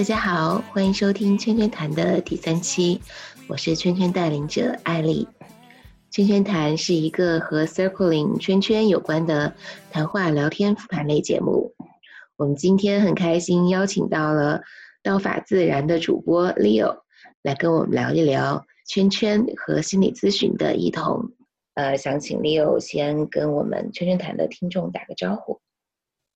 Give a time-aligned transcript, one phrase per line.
[0.00, 3.02] 大家好，欢迎收听圈圈谈的第三期，
[3.48, 5.28] 我是圈圈带领者艾丽。
[6.10, 9.54] 圈圈谈是一个和 circling 圈圈有关的
[9.90, 11.74] 谈话聊天复盘类节目。
[12.38, 14.62] 我们今天很开心邀请到了
[15.02, 17.00] 道法自然的主播 Leo
[17.42, 21.32] 来跟我们聊一聊圈圈和心理咨询的异同。
[21.74, 25.60] 呃，想请 Leo 先跟我们圈圈谈的听众打个招呼。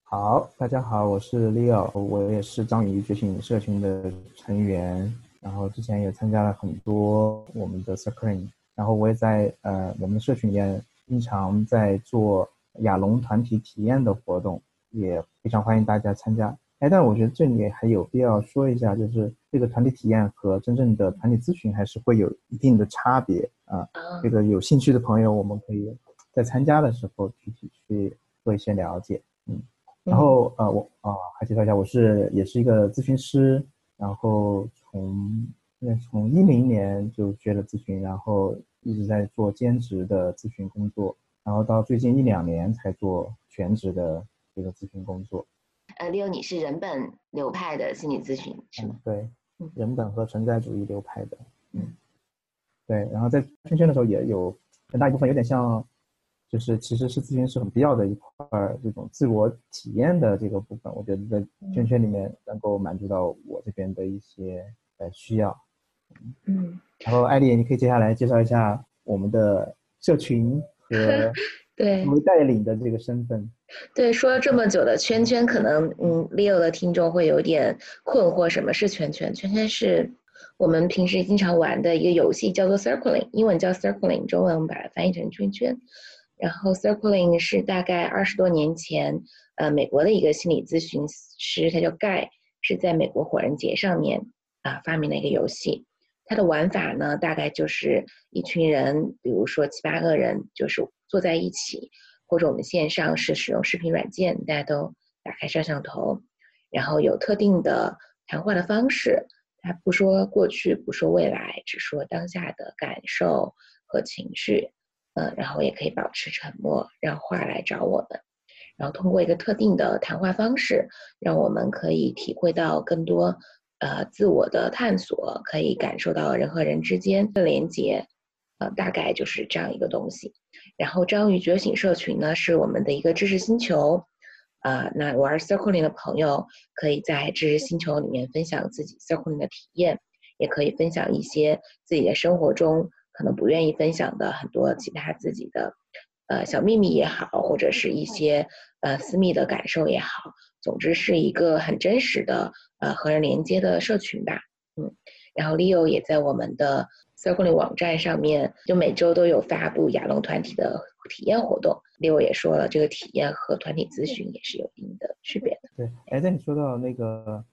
[0.07, 12.47] 好，大家好，我是 Leo，我也是章鱼觉醒社群的成员，然后之前也参加了很多我们的 Circling，然后我也在呃我们的社群里面经常在做
[12.81, 16.55] 亚龙团体体验的活动，也非常欢迎大家参加。
[16.77, 23.89] 哎，但我觉得这里还有必要说一下，就是这个团体体验和真正的团体咨询还是会有一定的差别啊。
[24.21, 25.91] 这个有兴趣的朋友，我们可以
[26.31, 29.23] 在参加的时候具体去做一些了解，嗯。
[30.05, 33.65] 然后呃，我啊，还介绍一下，我是也是一个咨询师，
[33.97, 35.47] 然后从
[35.79, 44.23] 那从一零年就学了咨询，然后一直在做兼职的咨询工作，然后到最近一两年才做全职的
[44.55, 45.43] 这个咨询工作。
[45.97, 48.99] 呃，Leo，你是人本流派的心理咨询是吗？
[49.03, 49.27] 对，
[49.73, 51.37] 人本和存在主义流派的，
[51.71, 51.81] 嗯，
[52.85, 53.09] 对。
[53.11, 54.55] 然后在圈圈的时候也有
[54.89, 55.83] 很大一部分有点像。
[56.55, 64.63] 就是其实是咨询师很必要的一块儿，这种自我体验的这个部分，我觉得在圈圈里面能够满足到我这边的一些
[64.97, 65.53] 呃需要。
[66.45, 71.33] 嗯，然后艾丽，你可以接下来介绍一下我们的社群和
[71.75, 73.51] 对为带领的这个身份。
[73.93, 79.33] 对，说了这么久的圈圈，可能嗯，Leo 的听众会有点困惑，什么是圈圈？
[79.33, 80.09] 圈圈是
[80.55, 85.77] 我们平时经常玩的一个游戏，叫做 Circling，英文叫 Circling，中文我们把它翻译成圈圈。
[86.37, 89.21] 然后，Circling 是大概二十多年前，
[89.55, 91.05] 呃，美国的一个心理咨询
[91.39, 92.29] 师，他叫盖，
[92.61, 94.21] 是在美国火人节上面
[94.61, 95.85] 啊发明了一个游戏。
[96.25, 101.91] 它的玩法呢，大概就是一群人，比如说七八个人，就是坐在一起，
[102.25, 106.19] 或者我们线上是使用视频软件，大家都打开摄像头，
[106.71, 109.27] 然后有特定的谈话的方式，
[109.59, 113.53] 他不说过去，不说未来，只说当下的感受
[113.85, 114.71] 和情绪。
[115.15, 118.19] 嗯，然后也可以保持沉默，让话来找我们，
[118.77, 120.87] 然后通过一个特定的谈话方式，
[121.19, 123.37] 让我们可以体会到更多，
[123.79, 128.05] 呃，自我的探索，可以感受到人和人之间的连接，
[128.59, 130.33] 呃，大概就是这样一个东西。
[130.75, 134.03] 然后章鱼觉醒社群呢，是我们的一个知识星球，
[134.59, 139.97] 啊，那玩 Circling 的朋友可以在知识星球里面分享自己 Circling 的体验，
[140.37, 142.89] 也可以分享一些自己的生活中。
[143.17, 145.73] 可能不愿意分享的很多其他自己的，
[146.27, 148.47] 呃小秘密也好，或者是一些
[148.81, 150.31] 呃私密的感受也好，
[150.61, 154.41] 总之是一个很真实的呃和人连接的社群吧，
[154.75, 154.93] 嗯。
[155.33, 156.87] 然后 Leo 也在我们的
[157.17, 161.77] Circling 网站上面，就每周都有发布亚龙团体的体验活动。
[161.99, 165.69] Leo 也说了，这个体验和团体咨询也是有一定的区别的。
[165.77, 167.43] 对，哎，在你说到那个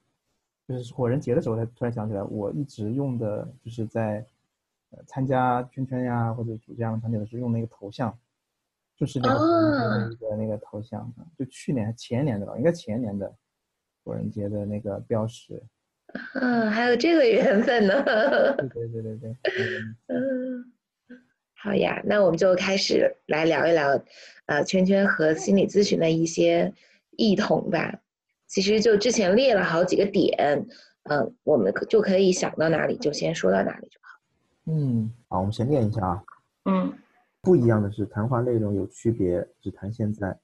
[0.66, 4.24] 就是火人节的时候，才突然想起来，我一直用的就是在。
[5.06, 8.18] 参加圈圈呀，或者主这样的团体的时候，用那个头像，
[8.96, 13.32] 就是那个那个那个头像，就去年前年的吧，应该前年的
[14.04, 15.62] 火人节的那个标识。
[16.34, 18.02] 嗯，还有这个缘分呢。
[18.04, 19.36] 对对对对对。
[20.08, 20.72] 嗯，
[21.54, 23.98] 好呀，那我们就开始来聊一聊，
[24.46, 26.72] 呃，圈圈和心理咨询的一些
[27.16, 28.00] 异同吧。
[28.46, 30.66] 其实就之前列了好几个点，
[31.04, 33.88] 嗯，我们可就可以想到哪里就先说到哪里。
[34.66, 36.24] 嗯，好，我们先练一下啊。
[36.66, 36.96] 嗯，
[37.40, 40.38] 不一样的是，谈话内容有区别，只谈现在。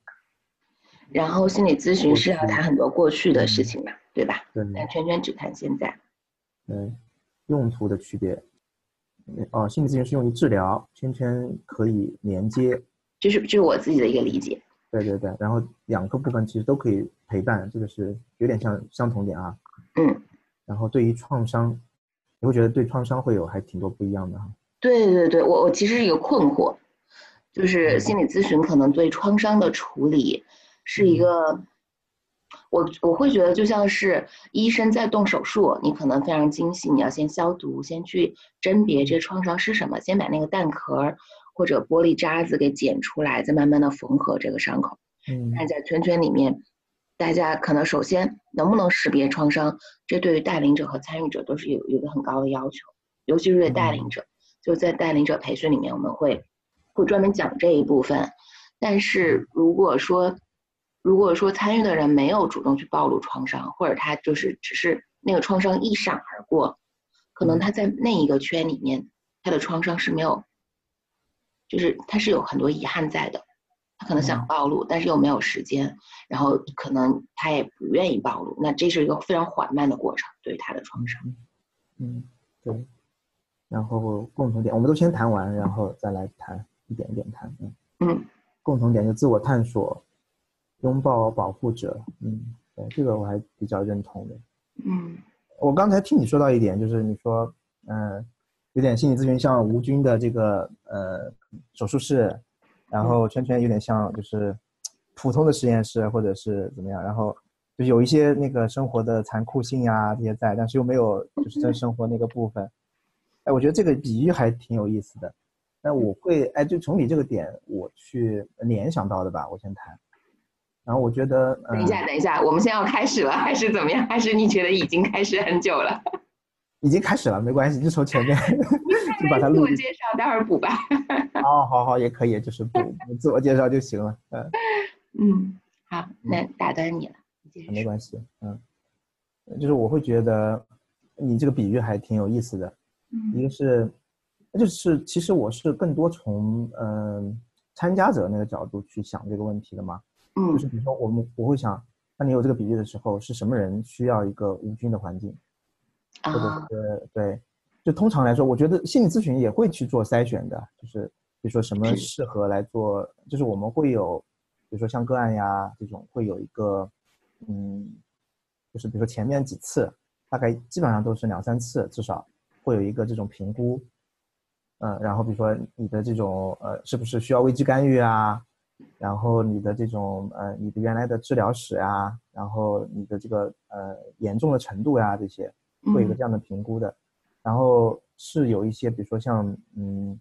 [1.10, 4.42] 然后心理咨询是要谈很多过去的事情嘛，对吧？
[4.52, 4.66] 对。
[4.74, 5.96] 但圈圈只谈现在。
[6.66, 6.92] 对，
[7.46, 8.42] 用途的区别。
[9.52, 12.82] 哦，心理咨询是用于治疗，圈圈可以连接。
[13.20, 14.60] 这是这是我自己的一个理解。
[14.90, 19.56] 对对对，然后两个部分其实都可以陪伴，这个是有点像相同点啊。
[19.94, 20.22] 嗯。
[20.66, 21.80] 然后对于创伤。
[22.40, 24.46] 你会觉得对创伤会有还挺多不一样的哈？
[24.80, 26.76] 对对对，我我其实是一个困惑，
[27.52, 30.44] 就是心理咨询可能对创伤的处理
[30.84, 31.60] 是一个，
[32.70, 41.16] 我我会觉得就像是医生在动手术，你可能非常精细，你要先消毒，先去甄别这创伤是什么，先把那个蛋壳
[41.54, 44.96] 或者玻璃渣子给剪出来，再慢慢的缝合这个伤口。
[45.28, 46.62] 嗯，看在圈圈里面。
[47.18, 49.76] 大家可能首先能不能识别创伤，
[50.06, 52.78] 这对于带领者和参与者都是有有一个很高的要求，
[53.24, 54.24] 尤其是对带领者，
[54.62, 56.44] 就在带领者培训里面，我们会
[56.94, 58.30] 会专门讲这一部分。
[58.78, 60.38] 但是如果说
[61.02, 66.78] 如果说参与的人没有主动去暴露创伤，或者他就是只是那个创伤一闪而过，
[67.32, 69.10] 可能他在那一个圈里面，
[69.42, 70.44] 他的创伤是没有，
[71.68, 73.44] 就是他是有很多遗憾在的。
[73.98, 75.98] 他可能想暴露，但是又没有时间，
[76.28, 78.56] 然后可能他也不愿意暴露。
[78.62, 81.20] 那这是一个非常缓慢的过程，对于他的创伤。
[81.98, 82.22] 嗯，
[82.62, 82.86] 对。
[83.68, 87.52] 然后共同点，我们都先谈完，然后再来谈，一点一点谈。
[87.58, 88.24] 嗯嗯。
[88.62, 90.00] 共同点就自我探索，
[90.82, 92.00] 拥抱保护者。
[92.20, 94.34] 嗯，对，这个我还比较认同的。
[94.84, 95.18] 嗯。
[95.58, 97.52] 我刚才听你说到一点，就是你说，
[97.88, 98.24] 嗯，
[98.74, 101.32] 有点心理咨询像吴军的这个呃
[101.74, 102.40] 手术室。
[102.90, 104.56] 然后圈圈有点像就是
[105.14, 107.36] 普通的实验室或者是怎么样，然后
[107.76, 112.70] 就有一些那个生活的残酷性呀这些在，但是又没有 就是真生活那个部分。
[113.44, 115.32] 哎，我觉得这个比喻还挺有意思的。
[115.80, 119.98] 那我会哎，就从你这个点我去联想到的吧，我先谈。
[120.84, 124.06] 然后我觉得，等一下，等一下，我们现在要开始了还是怎么样？
[124.08, 126.02] 还是你觉得已经开始很久了？
[126.80, 128.36] 已经开始了，没关系，就从前面
[129.20, 129.56] 就把它录。
[129.56, 130.68] 自我介绍，待会儿补吧。
[131.42, 132.78] 哦，好，好，也可以，就是补
[133.18, 134.16] 自我介绍就行了。
[134.30, 134.50] 嗯，
[135.18, 135.60] 嗯，
[135.90, 137.14] 好，那打断你了，
[137.70, 138.60] 没关系，嗯，
[139.60, 140.64] 就是我会觉得
[141.16, 142.72] 你这个比喻还挺有意思的。
[143.10, 143.90] 嗯，一个是，
[144.52, 147.40] 就是其实我是更多从嗯
[147.74, 150.00] 参加者那个角度去想这个问题的嘛。
[150.36, 151.82] 嗯，就是比如说我们我会想，
[152.16, 155.36] 当你有这个比喻的时候，是什么人需要一个无菌的环境？
[156.22, 157.40] 或者是对，
[157.84, 161.06] 就通常来说，我觉得心理咨询也会去做筛选的，就是
[161.40, 164.18] 比如说什么适合来做，就是我们会有，
[164.68, 166.90] 比如说像个案呀这种，会有一个，
[167.46, 167.88] 嗯，
[168.72, 169.90] 就是比如说前面几次，
[170.28, 172.26] 大概基本上都是两三次，至少
[172.62, 173.80] 会有一个这种评估，
[174.78, 178.42] 嗯，然后比如说你的这种呃是不是需要危机干预啊，
[178.98, 185.50] 然后你的这种呃你的原来的治疗史啊，然后你的这个呃严重的程度呀这些。
[185.84, 186.94] 会有一个这样的评估的，
[187.42, 190.18] 然后是有一些，比如说像嗯，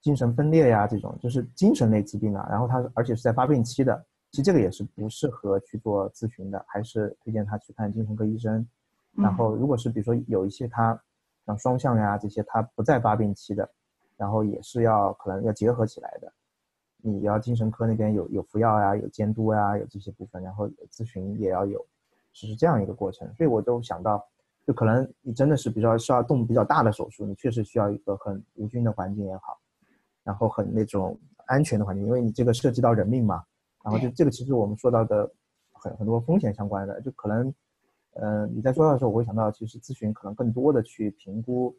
[0.00, 8.66] 精神分裂呀这种，就是精神类疾病啊，然后他而且是在发病期的，其实这个也是不适合去做咨询的，还是推荐他去看精神科医生。
[9.14, 11.00] 然后如果是比如说有一些他
[11.46, 13.70] 像双向呀这些，他不在发病期的，
[14.16, 16.32] 然后也是要可能要结合起来的，
[16.96, 21.86] 你要精神科那边有有服药呀，有监督呀，有这些部分，然后咨询也要有，
[22.32, 23.32] 是这样一个过程。
[23.34, 24.26] 所以我就想到。
[24.64, 29.58] 就可能你真的是比较需要动比较大的手术，你确实需要一个很无菌的环境也好，
[30.22, 33.42] 然后很那种安全的环境，因为你这个涉及到人命嘛。
[33.84, 35.28] 然后就这个其实我们说到的
[35.72, 37.52] 很很多风险相关的，就可能，
[38.12, 41.76] 呃，你在说到的时候，我会想到其实咨询可能更多的去评估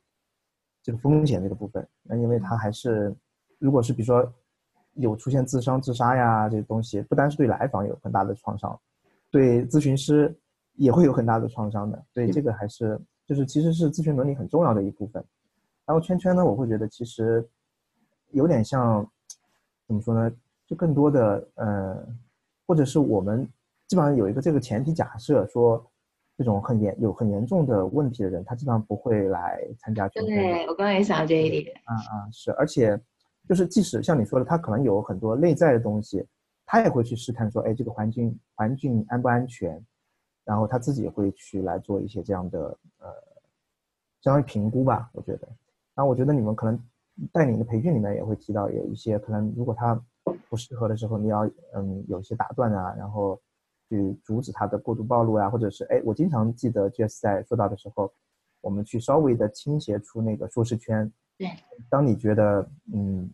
[0.81, 1.87] 这个风险这个部分。
[2.01, 3.15] 那因为它还是，
[3.59, 4.29] 如果是比如说
[4.95, 8.77] 有出现自伤、自杀呀这些东西，不单是对来访有很大的创伤，
[9.31, 10.37] 对咨询师。
[10.75, 15.23] 也会有很大的创伤的，对这个还是就是其实是咨询伦理很重要的一部分。
[15.85, 17.47] 然后圈圈呢，我会觉得其实
[18.31, 19.05] 有点像
[19.87, 20.33] 怎么说呢？
[20.65, 22.07] 就更多的呃，
[22.65, 23.47] 或者是我们
[23.87, 25.85] 基本上有一个这个前提假设，说
[26.37, 30.35] 这种很严有很严重的问题的人，他基本上不会来参加圈圈。
[30.35, 31.75] 对我刚刚也想到这一点。
[31.83, 32.99] 啊啊是，而且
[33.47, 36.25] 就是即使像你说的，他可能有很多内在的东西，
[36.65, 39.85] 他也会去试探说，哎，这个环境环境安不安全？
[40.45, 43.07] 然后他自己会去来做一些这样的呃，
[44.21, 45.47] 相当于评估吧，我觉得。
[45.95, 46.77] 然后我觉得你们可能
[47.31, 49.97] 带领的培训里面也会提到有一些可能，如果他
[50.49, 53.39] 不适合的时候，你要嗯有一些打断啊，然后
[53.87, 58.11] 去阻止他的过度暴露啊，或者是哎，我经常记得 Jess 在说到的时候，
[58.59, 61.09] 我们去稍微的倾斜出那个舒适圈。
[61.37, 61.47] 对。
[61.89, 63.31] 当你觉得嗯，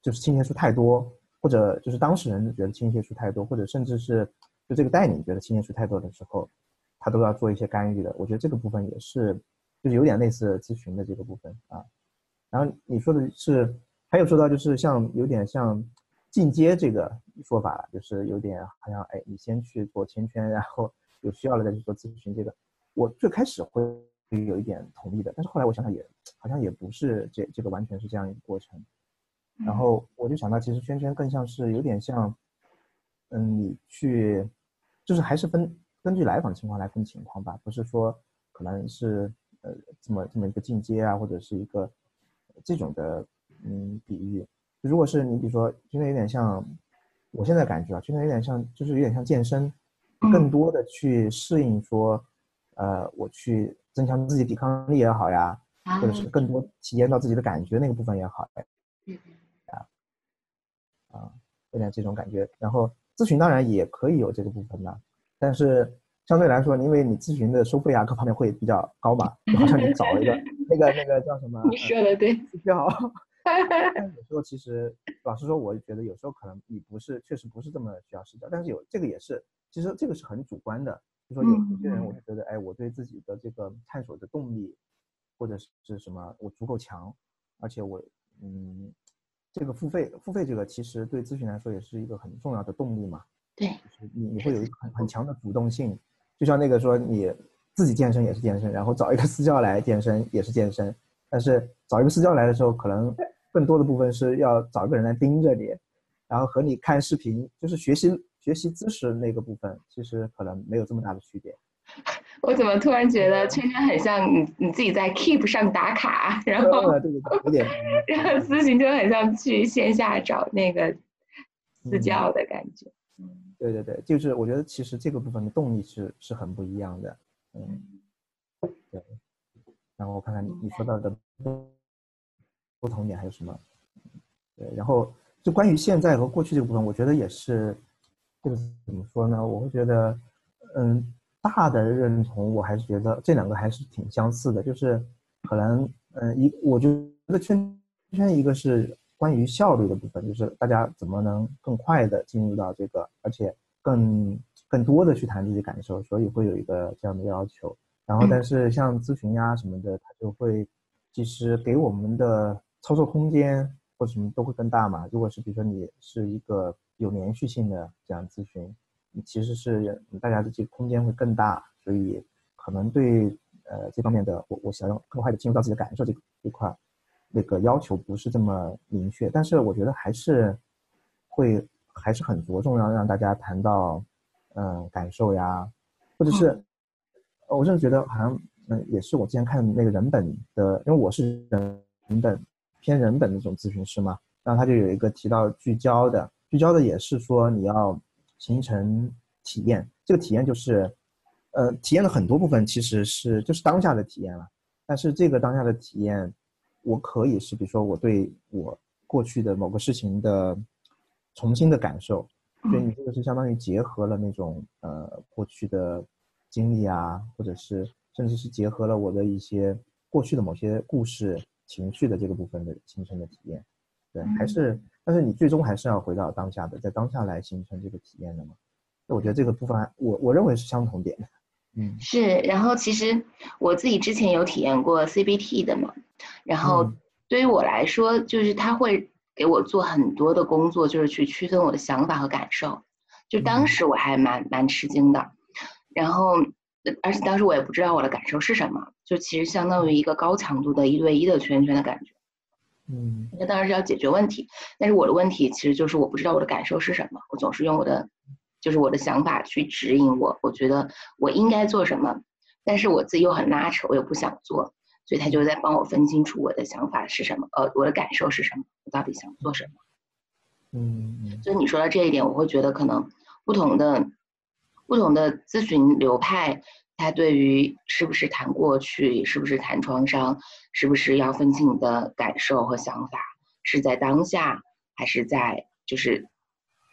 [0.00, 4.30] 就是倾斜出太多，或者就是当事人觉得倾斜出太多，或者甚至是。
[4.66, 6.48] 就这个代理觉得青年数太多的时候，
[6.98, 8.14] 他都要做一些干预的。
[8.18, 9.34] 我觉得这个部分也是，
[9.82, 11.84] 就是有点类似咨询的这个部分啊。
[12.48, 13.78] 然后你说的是，
[14.08, 15.84] 还有说到就是像有点像
[16.30, 20.90] 进阶这个说法，就是有点好像哎，你先去做签圈，然后
[21.20, 22.34] 有需要了再去做咨询。
[22.34, 22.54] 这个
[22.94, 23.82] 我最开始会
[24.30, 26.02] 有一点同意的，但是后来我想想也
[26.38, 28.82] 好像也不是这这个完全是这样一个过程。
[29.58, 32.34] 然后我就想到，其实圈圈更像是有点像。
[33.36, 34.48] 嗯，你去，
[35.04, 38.16] 就是还是分根据来访情况来分情况吧，不是说
[38.52, 41.90] 可能是呃这么这么一个进阶啊，或者是一个
[42.62, 43.26] 这种的
[43.64, 44.46] 嗯比喻。
[44.82, 46.64] 如果是你比如说，真的有点像，
[47.32, 49.72] 我现在感觉啊，真的有点像，就是有点像健身，
[50.20, 52.24] 更多的去适应说，
[52.76, 55.60] 呃，我去增强自己抵抗力也好呀，
[56.00, 58.48] 或者是更多体验到自己的感觉那个部分也好，
[59.06, 59.18] 嗯，
[59.66, 59.88] 啊，
[61.10, 61.32] 啊，
[61.72, 62.88] 有点这种感觉，然后。
[63.16, 65.00] 咨询当然也可以有这个部分的，
[65.38, 65.92] 但是
[66.26, 70.34] 相对来说，因为你咨询的收费啊各方面会比较高嘛，就好像你找一个
[70.68, 71.62] 那个那个叫什么？
[71.70, 72.88] 你说的对，私教。
[73.44, 74.94] 但有时候其实，
[75.24, 80.98] 老实说，我觉得有时候可能你不是，确实不是这么需要私教，但是有这个也是，其实这个是很主观的。
[81.28, 84.74] 就说有有些人，我就觉得，哎，我对自己的这个探索的动力，
[85.38, 87.14] 或者是什么，我足够强，
[87.60, 88.02] 而且我，
[88.42, 88.92] 嗯。
[89.54, 93.22] 这个付费付费这个其实对咨询来说也是一个很重要的动力嘛。
[93.54, 95.96] 对，就是你你会有一个很很强的主动性，
[96.36, 97.32] 就像那个说你
[97.74, 100.92] 自己健身也是健身，然后找一个私教来健身也是健身，
[101.30, 103.14] 但是找一个私教来的时候，可能
[103.52, 105.66] 更多的部分是要找一个人来盯着你，
[106.26, 111.56] 然后和你看视频就是学习学习知识那个部分，其实可能没有这么大的区别。
[112.46, 117.66] 我怎么突然觉得圈圈很像你你自己在 Keep 上打卡，然后对对对，有点，
[118.06, 120.94] 然后咨询就很像去线下找那个
[121.82, 122.86] 私教的感觉。
[123.18, 127.16] 嗯，对对对，就是我觉得其实这个部分的动力是是很不一样的。
[127.54, 127.82] 嗯，
[128.90, 129.02] 对。
[129.96, 131.14] 然后我看看你你说到的
[132.80, 133.58] 不同点还有什么？
[134.56, 137.76] 对，然后就关于现在和过去这个部分，我觉得也是，
[138.42, 139.46] 这个怎么说呢？
[139.46, 140.18] 我会觉得，
[140.76, 141.14] 嗯。
[141.44, 144.98] 大的认同，我还是觉得这两个还是挺相似的，就是
[145.42, 146.88] 可能，嗯，一我觉
[147.26, 147.78] 得圈
[148.12, 157.76] 圈一个是关于效率的部分，就是大家怎么能更快的进入到这个，而且更更多的去谈这些感受，所以会有一个这样的要求。
[158.06, 160.66] 然后，但是像咨询呀什么的，它就会
[161.12, 165.06] 其实给我们的操作空间或什么都会更大嘛。
[165.12, 168.74] 如果是比如说你是一个有连续性的这样咨询。
[169.24, 172.20] 其实是大家的这个空间会更大，所以
[172.56, 173.26] 可能对
[173.64, 176.74] 呃这方面的我我想要更快的进入到自己的感受这这块，
[177.30, 180.56] 那个要求不是这么明确，但是我觉得还是
[181.28, 184.04] 会还是很着重要让大家谈到
[184.54, 185.70] 嗯感受呀，
[186.18, 186.60] 或者是
[187.48, 191.82] 我甚至觉得好像嗯也是我之前看那个人本的，因为我是人
[192.20, 192.44] 本
[192.80, 198.00] 偏人本的这种咨询师嘛，然后他就有一个提到聚焦的，聚焦的也是说你要。
[198.38, 199.12] 形成
[199.42, 200.90] 体验，这个体验就是，
[201.52, 204.48] 呃，体验的很多部分其实是就是当下的体验了。
[204.86, 206.32] 但是这个当下的体验，
[206.82, 210.58] 我可以是比如说我对我过去的某个事情的
[211.34, 212.28] 重新的感受，
[212.62, 216.04] 所以你这个是相当于结合了那种呃过去的
[216.50, 219.76] 经历啊，或者是甚至是结合了我的一些
[220.10, 223.64] 过去的某些故事情绪的这个部分的形成的体验，
[224.14, 224.80] 对，还是。
[225.06, 228.54] 但是你最终还是要回到当下的，在当下来形成这个体验的嘛？
[229.06, 231.14] 那我觉得这个部分，我我认为是相同点。
[231.76, 232.38] 嗯，是。
[232.38, 233.22] 然后其实
[233.58, 235.92] 我自己之前有体验过 CBT 的嘛，
[236.42, 236.90] 然后
[237.28, 242.80] 对于我来说，就是他会给我做很多的工作，就是去区分我的想法和感受。
[243.28, 245.32] 就当时我还蛮蛮吃惊的，
[245.94, 246.36] 然后
[247.02, 252.12] 而且当时我也不知道我的感受是什么，就其实相当于一个高强度的一对一的圈圈的感觉。
[252.86, 254.46] 嗯，那当然是要解决问题，
[254.78, 258.08] 但是我的问题其实就是我不知道我的感受是什么，我总是用我的，
[258.60, 262.20] 就是我的想法去指引我，我觉得我应该做什么，
[262.62, 264.74] 但是我自己又很拉扯，我又不想做，
[265.06, 269.70] 所以他就在帮我分清楚我的想法是什么，呃，我的感受是什么，我到底想做什么。
[270.72, 273.08] 嗯，所以你说到这一点，我会觉得可能
[273.44, 274.06] 不同的
[274.86, 276.60] 不同的咨询流派。
[276.96, 280.38] 他对于是不是谈过去，是不是谈创伤，
[280.72, 283.18] 是不是要分清你的感受和想法，
[283.62, 284.62] 是在当下
[284.94, 286.26] 还是在就是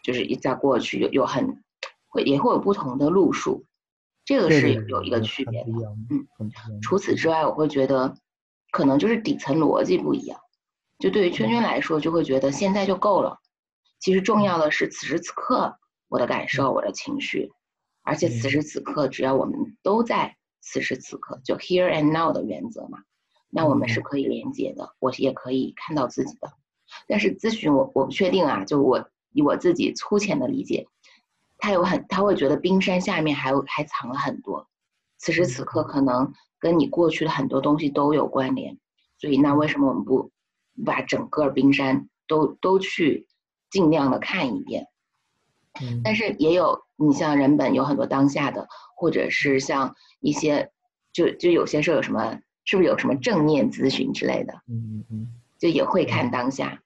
[0.04, 1.64] 就是一在过去有有很
[2.08, 3.66] 会也会有不同的路数，
[4.26, 5.70] 这个是有一个区别的。
[6.10, 6.28] 嗯，
[6.82, 8.16] 除此之外，我会觉得
[8.72, 10.40] 可能就是底层逻辑不一样。
[11.00, 13.38] 就对于圈圈来说，就会觉得现在就够了。
[14.00, 15.78] 其实重要的是此时此刻
[16.10, 17.52] 我的感受，我的情绪。
[18.04, 23.00] 而且此时此刻，只要我们都在此时此刻，就 here and now 的原则嘛，
[23.50, 26.52] 那我们是可以连接的，我也可以看到自己的。
[27.08, 30.88] 但是咨询我我不确定啊，就我以我自己粗浅的理解，
[31.58, 34.68] 他有很他会觉得冰山下面还有还藏了很多，
[35.18, 38.78] 此时此刻可能跟你过去的很多东西都有关联，
[39.18, 40.32] 所以那为什么我们不
[40.86, 43.28] 把整个冰山都都去
[43.70, 44.88] 尽量的看一遍？
[46.04, 50.70] 但是也有，你像人本有很多当下的，或者是像一些，
[51.14, 54.54] 就就有些时候有什么，是不是有什么正念咨询之类的？
[54.68, 56.80] 嗯嗯嗯，就也会看当下。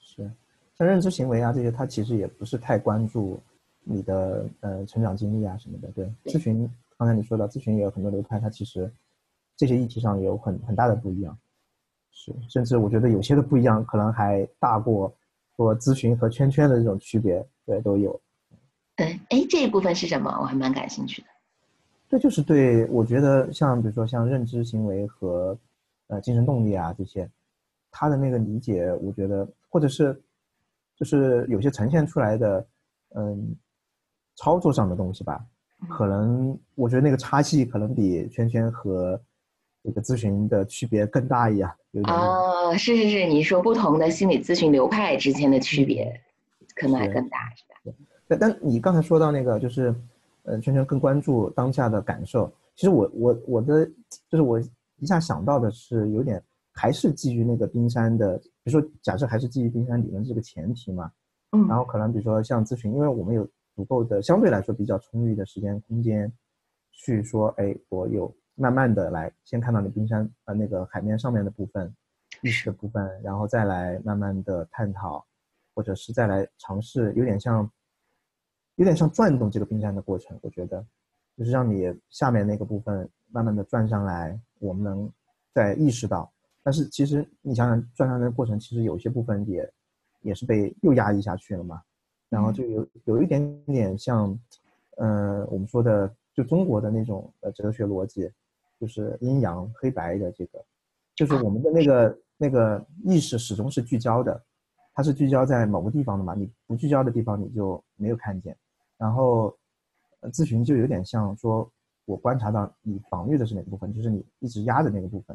[0.00, 0.30] 是，
[0.76, 3.40] 像认知行为啊这些，他其实也不是太关注
[3.84, 5.88] 你的呃成长经历啊什么的。
[5.92, 8.90] 对，咨询刚才你说到咨询也有很多流派，它其实
[9.56, 11.38] 这些议题上有很很大的不一样。
[12.10, 15.14] 是，甚至我觉得有些的不一样，可能还大过
[15.56, 17.46] 说咨询和圈圈的这种区别。
[17.64, 18.20] 对，都有。
[19.00, 20.30] 嗯，哎，这一部分是什么？
[20.40, 21.28] 我还蛮感兴趣的。
[22.08, 25.56] 这就是对我觉得像比如说像认知行为和
[26.08, 27.28] 呃精神动力啊这些，
[27.90, 30.20] 他的那个理解，我觉得或者是
[30.96, 32.66] 就是有些呈现出来的
[33.14, 33.56] 嗯
[34.36, 35.40] 操作上的东西吧，
[35.88, 39.18] 可能我觉得那个差距可能比圈圈和
[39.82, 41.72] 这个咨询的区别更大一样。
[42.04, 46.20] 哦，是是是，你说不同的心理咨询流派之间的区别
[46.74, 47.92] 可能还更大，是吧？
[48.30, 49.92] 对，但你刚才说到那个，就是，
[50.44, 52.48] 呃，圈圈更关注当下的感受。
[52.76, 53.84] 其实我我我的，
[54.28, 54.60] 就是我
[54.98, 56.40] 一下想到的是，有点
[56.72, 61.10] 还是基于那个冰山的，比如说假设还是基于冰山理论这个前提嘛。
[61.50, 61.66] 嗯。
[61.66, 63.44] 然后可能比如说像咨询，因为我们有
[63.74, 66.32] 足够的相对来说比较充裕的时间空间，
[66.92, 68.32] 去说，哎，我有。
[68.56, 71.90] 慢慢的来，先看到你冰山呃那个海面上面的部分，
[72.42, 75.24] 意识的部分，然后再来慢慢的探讨，
[75.74, 77.70] 或者是再来尝试，有点像，
[78.80, 80.34] 有点像转动这个冰山的过程。
[80.40, 80.82] 我觉得，
[81.36, 85.12] 就是让你下面那个部分慢慢的转上来，我们能
[85.52, 86.32] 再意识到。
[86.62, 89.70] 但是其实你想想转上来的过程，其实有些部分也
[90.22, 91.82] 也是被又压抑下去了嘛。
[92.30, 94.34] 然后就有有一点点像，
[94.96, 98.30] 呃，我们说的就中国的那种呃哲学逻辑。
[98.80, 100.64] 就是阴阳黑白的这个，
[101.14, 104.42] 就是我们的那个那个意识始终是聚焦的，
[104.94, 108.56] 它是聚焦在某个地方的嘛，你不聚焦的地方你就没有看见。
[109.00, 109.56] 然后，
[110.30, 111.66] 咨询就有点像说，
[112.04, 115.34] 我观察到你防御的是哪个部分，就是你一直压的那个部分，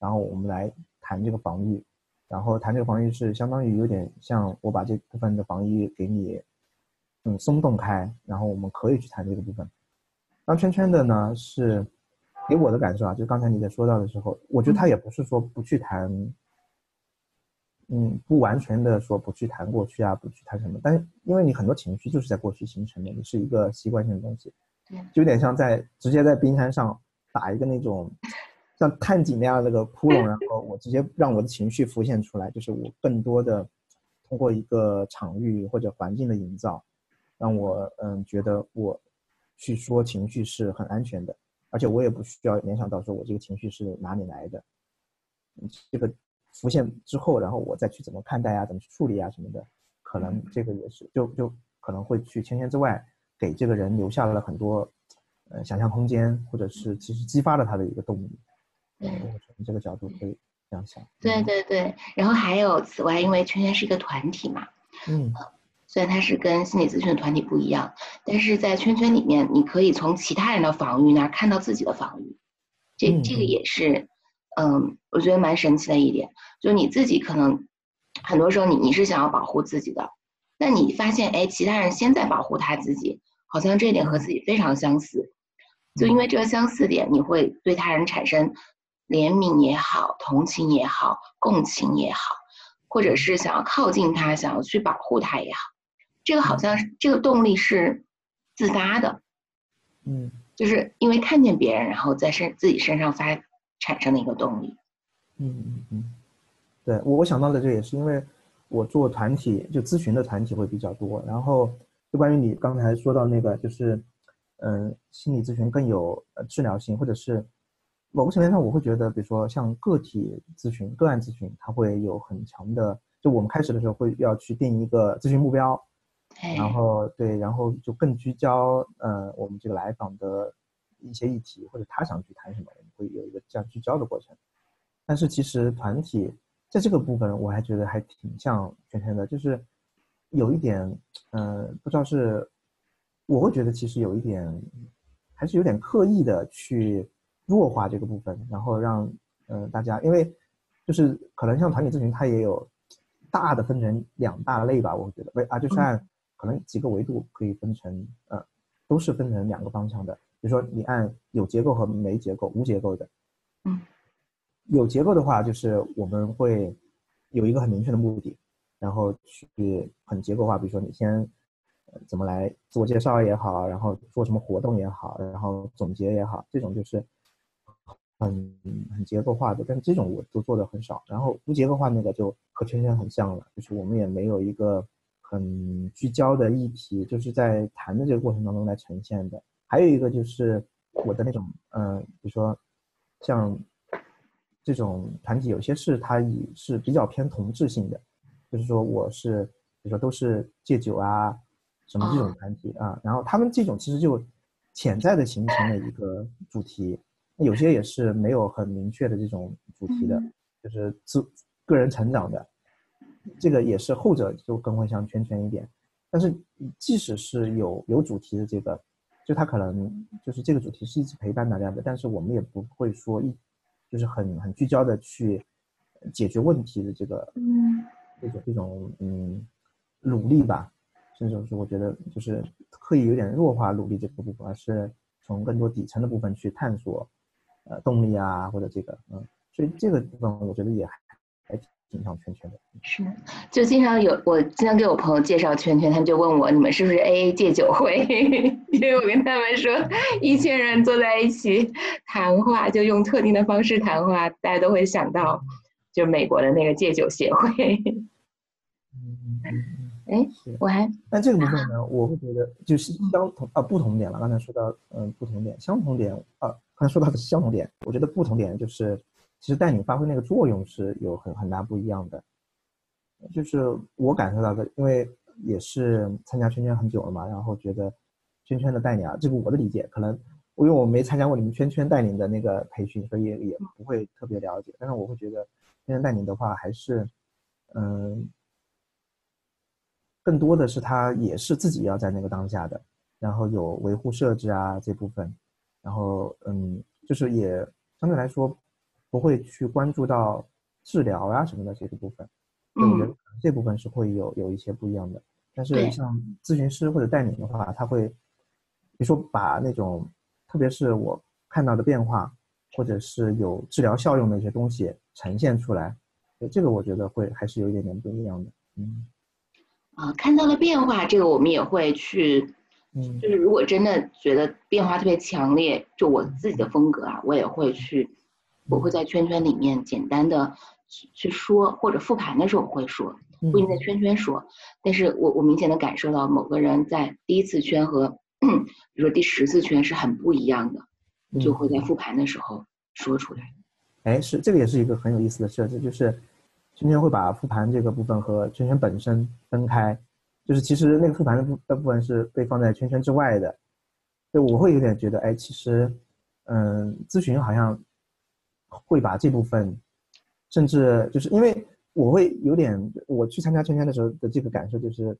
[0.00, 0.68] 然后我们来
[1.00, 1.80] 谈这个防御，
[2.26, 6.42] 然后谈这个防御是相当于有点像我把这部分的防御给你，
[7.22, 9.70] 嗯，松动开，然后我们可以去谈这个部分。
[10.44, 11.86] 当圈圈的呢是。
[12.46, 16.10] 给我的感受啊，就刚才你在说到的时候，我觉得他也不是说不去谈，
[17.88, 24.52] 嗯，不完全的说不去谈过去啊，不去谈什么，但是因为你很多情绪就是在过去形成的，你是一个习惯性的东西，
[25.12, 26.98] 就有点像在直接在冰山上
[27.32, 28.10] 打一个那种
[28.78, 33.68] 像探井那样那个窟窿，然后我直接让我的情绪浮现出来，就是我更多的
[34.28, 36.82] 通过一个场域或者环境的营造，
[37.38, 39.00] 让我嗯觉得我
[39.56, 41.36] 去说情绪是很安全的。
[41.70, 44.64] 而且我也不需要联想到说我这个情绪是哪里来的，
[45.90, 46.12] 这个
[46.54, 49.66] 浮现之后，然后我再去怎么看待啊，怎么去处理啊什么的，
[50.02, 53.04] 可能这个也是就就可能会去千千之外，
[53.38, 54.90] 给这个人留下了很多
[55.50, 58.38] 呃想象空间，或者是其实激发了他的一个动力。
[58.98, 59.10] 对，
[59.56, 60.38] 从这个角度可以
[60.70, 61.02] 这样想。
[61.20, 64.66] 对对对，然后还有此外，因为圈圈是一个团体嘛，
[65.08, 65.32] 嗯。
[65.86, 72.36] 虽然它是跟心理咨询的团体不一样，但是在圈圈里面，你可以从其他人的防御那儿看到自己的防御，
[72.96, 74.08] 这这个也是，
[74.56, 76.28] 嗯，我觉得蛮神奇的一点。
[76.60, 77.66] 就你自己可能
[78.22, 80.08] 很多时候你你是想要保护自己的，
[80.58, 85.32] 但你发现哎，其他人先在保护他自己，好像这一点和自己非常相似。
[86.00, 88.52] 就因为这个相似点，你会对他人产生
[89.08, 92.34] 怜悯也好、同情也好、共情也好，
[92.88, 95.60] 或者是想要靠近他、想要去保护他也好。
[96.24, 98.04] 这个好像是这个动力是
[98.56, 99.20] 自发的，
[100.06, 103.36] 嗯，就是因为看见别人，然后在身自己身上发
[103.84, 104.74] 产生的一个动力。
[105.36, 106.14] 嗯嗯嗯，
[106.84, 108.24] 对我我想到的这也是因为
[108.68, 111.70] 我做团体就咨询的团体会比较多，然后
[112.10, 114.02] 就关于你刚才说到那个就是
[114.58, 117.44] 嗯心理咨询更有呃治疗性，或者是
[118.10, 125.78] 某个层面上我会觉得，比如说像个体咨询、个案咨询，它会有很强的，就我们开始的时候会要去定一个咨询目标。
[126.56, 130.52] 然后对，然后就更聚焦，呃，我们这个来访的
[131.08, 134.36] 一些议题，或者他想去谈什么，我们会有一个这样聚焦的过程。
[135.06, 136.32] 但是其实团体
[136.68, 139.62] 在这个部分，我还觉得还挺像圈圈的，就是
[140.30, 140.80] 有一点，
[141.30, 142.48] 嗯，不知道是，
[143.26, 144.62] 我会觉得其实有一点，
[145.34, 147.08] 还是有点刻意的去
[147.46, 149.12] 弱化这个部分，然后让，
[149.46, 150.34] 嗯，大家，因为
[150.86, 152.66] 就是可能像团体咨询，它也有
[153.30, 156.06] 大的分成两大类吧，我觉得，不啊，就是按。
[156.36, 158.44] 可能几个维度可以分成，呃，
[158.86, 160.18] 都是分成两个方向的。
[160.44, 163.08] 比如说，你按有结构和没结构、无结构的，
[163.64, 163.80] 嗯，
[164.64, 166.76] 有结构的话，就是我们会
[167.30, 168.36] 有一个很明确的目的，
[168.78, 170.58] 然后去很结构化。
[170.58, 171.26] 比如说，你先
[172.06, 177.02] 怎么来自我介绍也好，然后做什么活动也好，然后总结也好，这种就是
[178.18, 178.60] 很
[178.94, 179.64] 很结构化的。
[179.66, 181.02] 但是这种我都做的很少。
[181.06, 184.86] 然后无结构化那个就和圈圈很像了，就是我们也没有一个。
[185.26, 189.42] 很聚焦的议题，就是在谈的这个过程当中来呈现的。
[189.74, 190.64] 还有一个就是
[191.04, 192.56] 我的那种，嗯，比如说
[193.22, 193.58] 像
[194.62, 198.00] 这种团体，有些是它以是比较偏同质性的，
[198.52, 199.42] 就是说我是，
[199.82, 201.36] 比如说都是戒酒啊，
[201.88, 204.24] 什么这种团体啊，然后他们这种其实就
[204.74, 206.96] 潜在的形成了一个主题，
[207.38, 210.22] 有些也是没有很明确的这种主题的，
[210.62, 211.20] 就是自
[211.64, 212.48] 个人成长的，
[213.40, 215.68] 这个也是后者就更会像圈圈一点。
[216.10, 216.32] 但是
[216.78, 218.80] 即使是有有主题的这个，
[219.24, 223.34] 就他可能就是这个主题是一直陪伴大家的，但是我们也不会说一
[223.90, 225.44] 就是很很聚焦的去
[226.12, 227.32] 解决问题的这个
[228.20, 229.46] 这种这种嗯
[230.00, 230.70] 努力吧。
[231.16, 234.90] 甚至是我觉得就是刻意有点弱化努力这个部分，而是
[235.22, 237.08] 从更多底层的部分去探索，
[237.66, 241.56] 呃，动力啊或者这个，嗯，所以这个地方我觉得也还
[241.94, 242.58] 挺像圈圈的。
[242.82, 243.04] 是，
[243.52, 247.98] 就经常有我经常给我朋友介绍圈圈，他们就问我你们是不是 A A 戒酒会？
[248.72, 249.72] 因为我跟他们说
[250.20, 251.72] 一群人坐在一起
[252.06, 255.40] 谈话，就用特定的方式谈话，大家都会想到
[255.92, 257.52] 就美国的那个戒酒协会。
[260.06, 260.28] 哎，
[260.60, 264.18] 我还，那这个部分呢，我会觉得就是相同啊，不同点了。
[264.18, 269.00] 刚才说到，嗯，不同点，相同点啊，刚才说到的是相同点，我觉得不同点就是，
[269.44, 272.24] 其实带你发挥那个作用是有很很大不一样的。
[273.30, 273.58] 就是
[273.94, 275.06] 我感受到的，因为
[275.42, 277.92] 也是参加圈圈很久了嘛，然后觉得
[278.46, 280.18] 圈圈的带领啊，这个我的理解，可能
[280.54, 284.74] 因为我没参加过你们圈圈带领的那个培训，所以也不会特别了解。
[284.78, 285.46] 但是我会觉得
[285.84, 287.06] 圈圈带领的话，还是，
[287.74, 288.26] 嗯。
[290.22, 292.80] 更多的是他也是自己要在那个当下的，
[293.18, 295.36] 然后有维护设置啊这部分，
[295.82, 297.58] 然后嗯，就是也
[298.00, 298.56] 相对来说
[299.14, 300.44] 不会去关注到
[300.82, 302.28] 治疗啊什么的这个部分，
[302.74, 305.22] 我觉得这部分是会有有一些不一样的。
[305.54, 308.16] 但是像咨询师或者带领的话，他会比
[308.98, 310.10] 如说把那种
[310.48, 312.28] 特别是我看到的变化，
[312.72, 315.96] 或者是有治疗效用的一些东西呈现出来，
[316.50, 319.06] 这个我觉得会还是有一点点不一样的，嗯。
[319.94, 322.52] 啊，看到了变化，这个我们也会去，
[322.94, 328.10] 嗯，就是如果真的觉得变化特别强烈，就我自己的风格啊，我也会去，
[328.68, 330.54] 我会在圈圈里面简单的
[330.88, 334.44] 去去说，或者复盘的时候会说，不一定在圈圈说，
[334.82, 338.08] 但是我我明显的感受到某个人在第一次圈和，
[338.92, 340.80] 比如说第十次圈是很不一样的，
[341.40, 343.42] 就会在复盘的时候说出来。
[344.04, 346.20] 哎，是这个也是一个很有意思的设置，就是。
[346.76, 349.96] 圈圈会把复盘这个部分和圈圈本身分开，
[350.44, 353.56] 就是其实那个复盘的部的部分是被放在圈圈之外的，
[354.32, 355.88] 就我会有点觉得，哎，其实，
[356.46, 357.80] 嗯，咨询好像
[358.84, 359.76] 会把这部分，
[360.50, 365.16] 甚至就是因为我会有点，我去参加圈圈的时候的这个感受就是，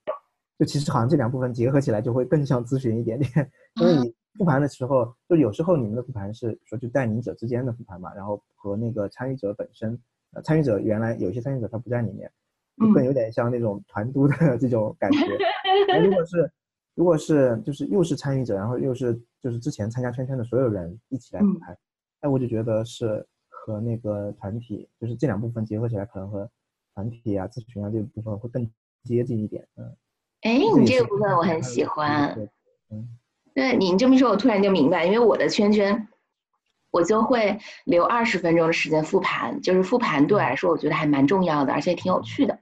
[0.59, 9.99] 就其实好像这两部分结合起来就会更像咨询一点点， 因为你复盘的时候，就有时候你们的复盘是说就带领者之间的复盘嘛，然后和那个参与者本身。
[10.37, 12.29] 呃参与者原来有些参与者他不在里面，
[12.77, 15.19] 就更有点像那种团督的 这种感觉。
[16.03, 16.51] 如果是，
[16.97, 21.79] 如果是就是又是参与者，然后又是就是之前参加圈圈的所有人一起来复盘，
[22.23, 23.25] 哎，我就觉得是
[23.65, 26.51] 和那个团体，就是这两部分结合起来，可能和
[26.95, 28.71] 团体啊、咨询啊这个部分会更
[29.05, 29.67] 接近一点。
[29.77, 29.97] 嗯，
[30.43, 32.37] 哎，你这个部分我很喜欢。
[32.91, 33.09] 嗯，
[33.55, 36.07] 对您这么一说，我突然就明白，因为我的圈圈。
[36.91, 42.57] 我就会留二十分钟的时间复盘，就是复盘对我来说，我觉得还蛮重要的，而且挺有趣的。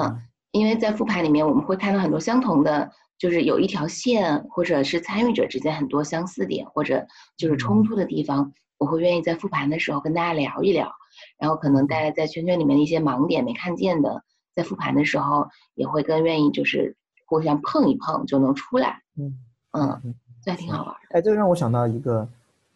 [0.00, 0.22] 嗯，
[0.52, 7.04] 因为在复盘里面，我们会看到很多相同的，就是有一条线，或者是参与者之间很多相似点，或者
[7.36, 10.90] 就是冲突的地方，我会愿意在复盘的时候跟大家聊一聊。
[11.38, 14.22] 然后可能大家在圈圈里面的一些盲点没看见的，
[14.54, 19.02] 在复盘的时候也会更愿意就是互相碰一碰就能出来。
[19.16, 19.38] 嗯
[19.72, 21.18] 嗯，这还挺好玩的。
[21.18, 22.28] 哎，这个让我想到一个。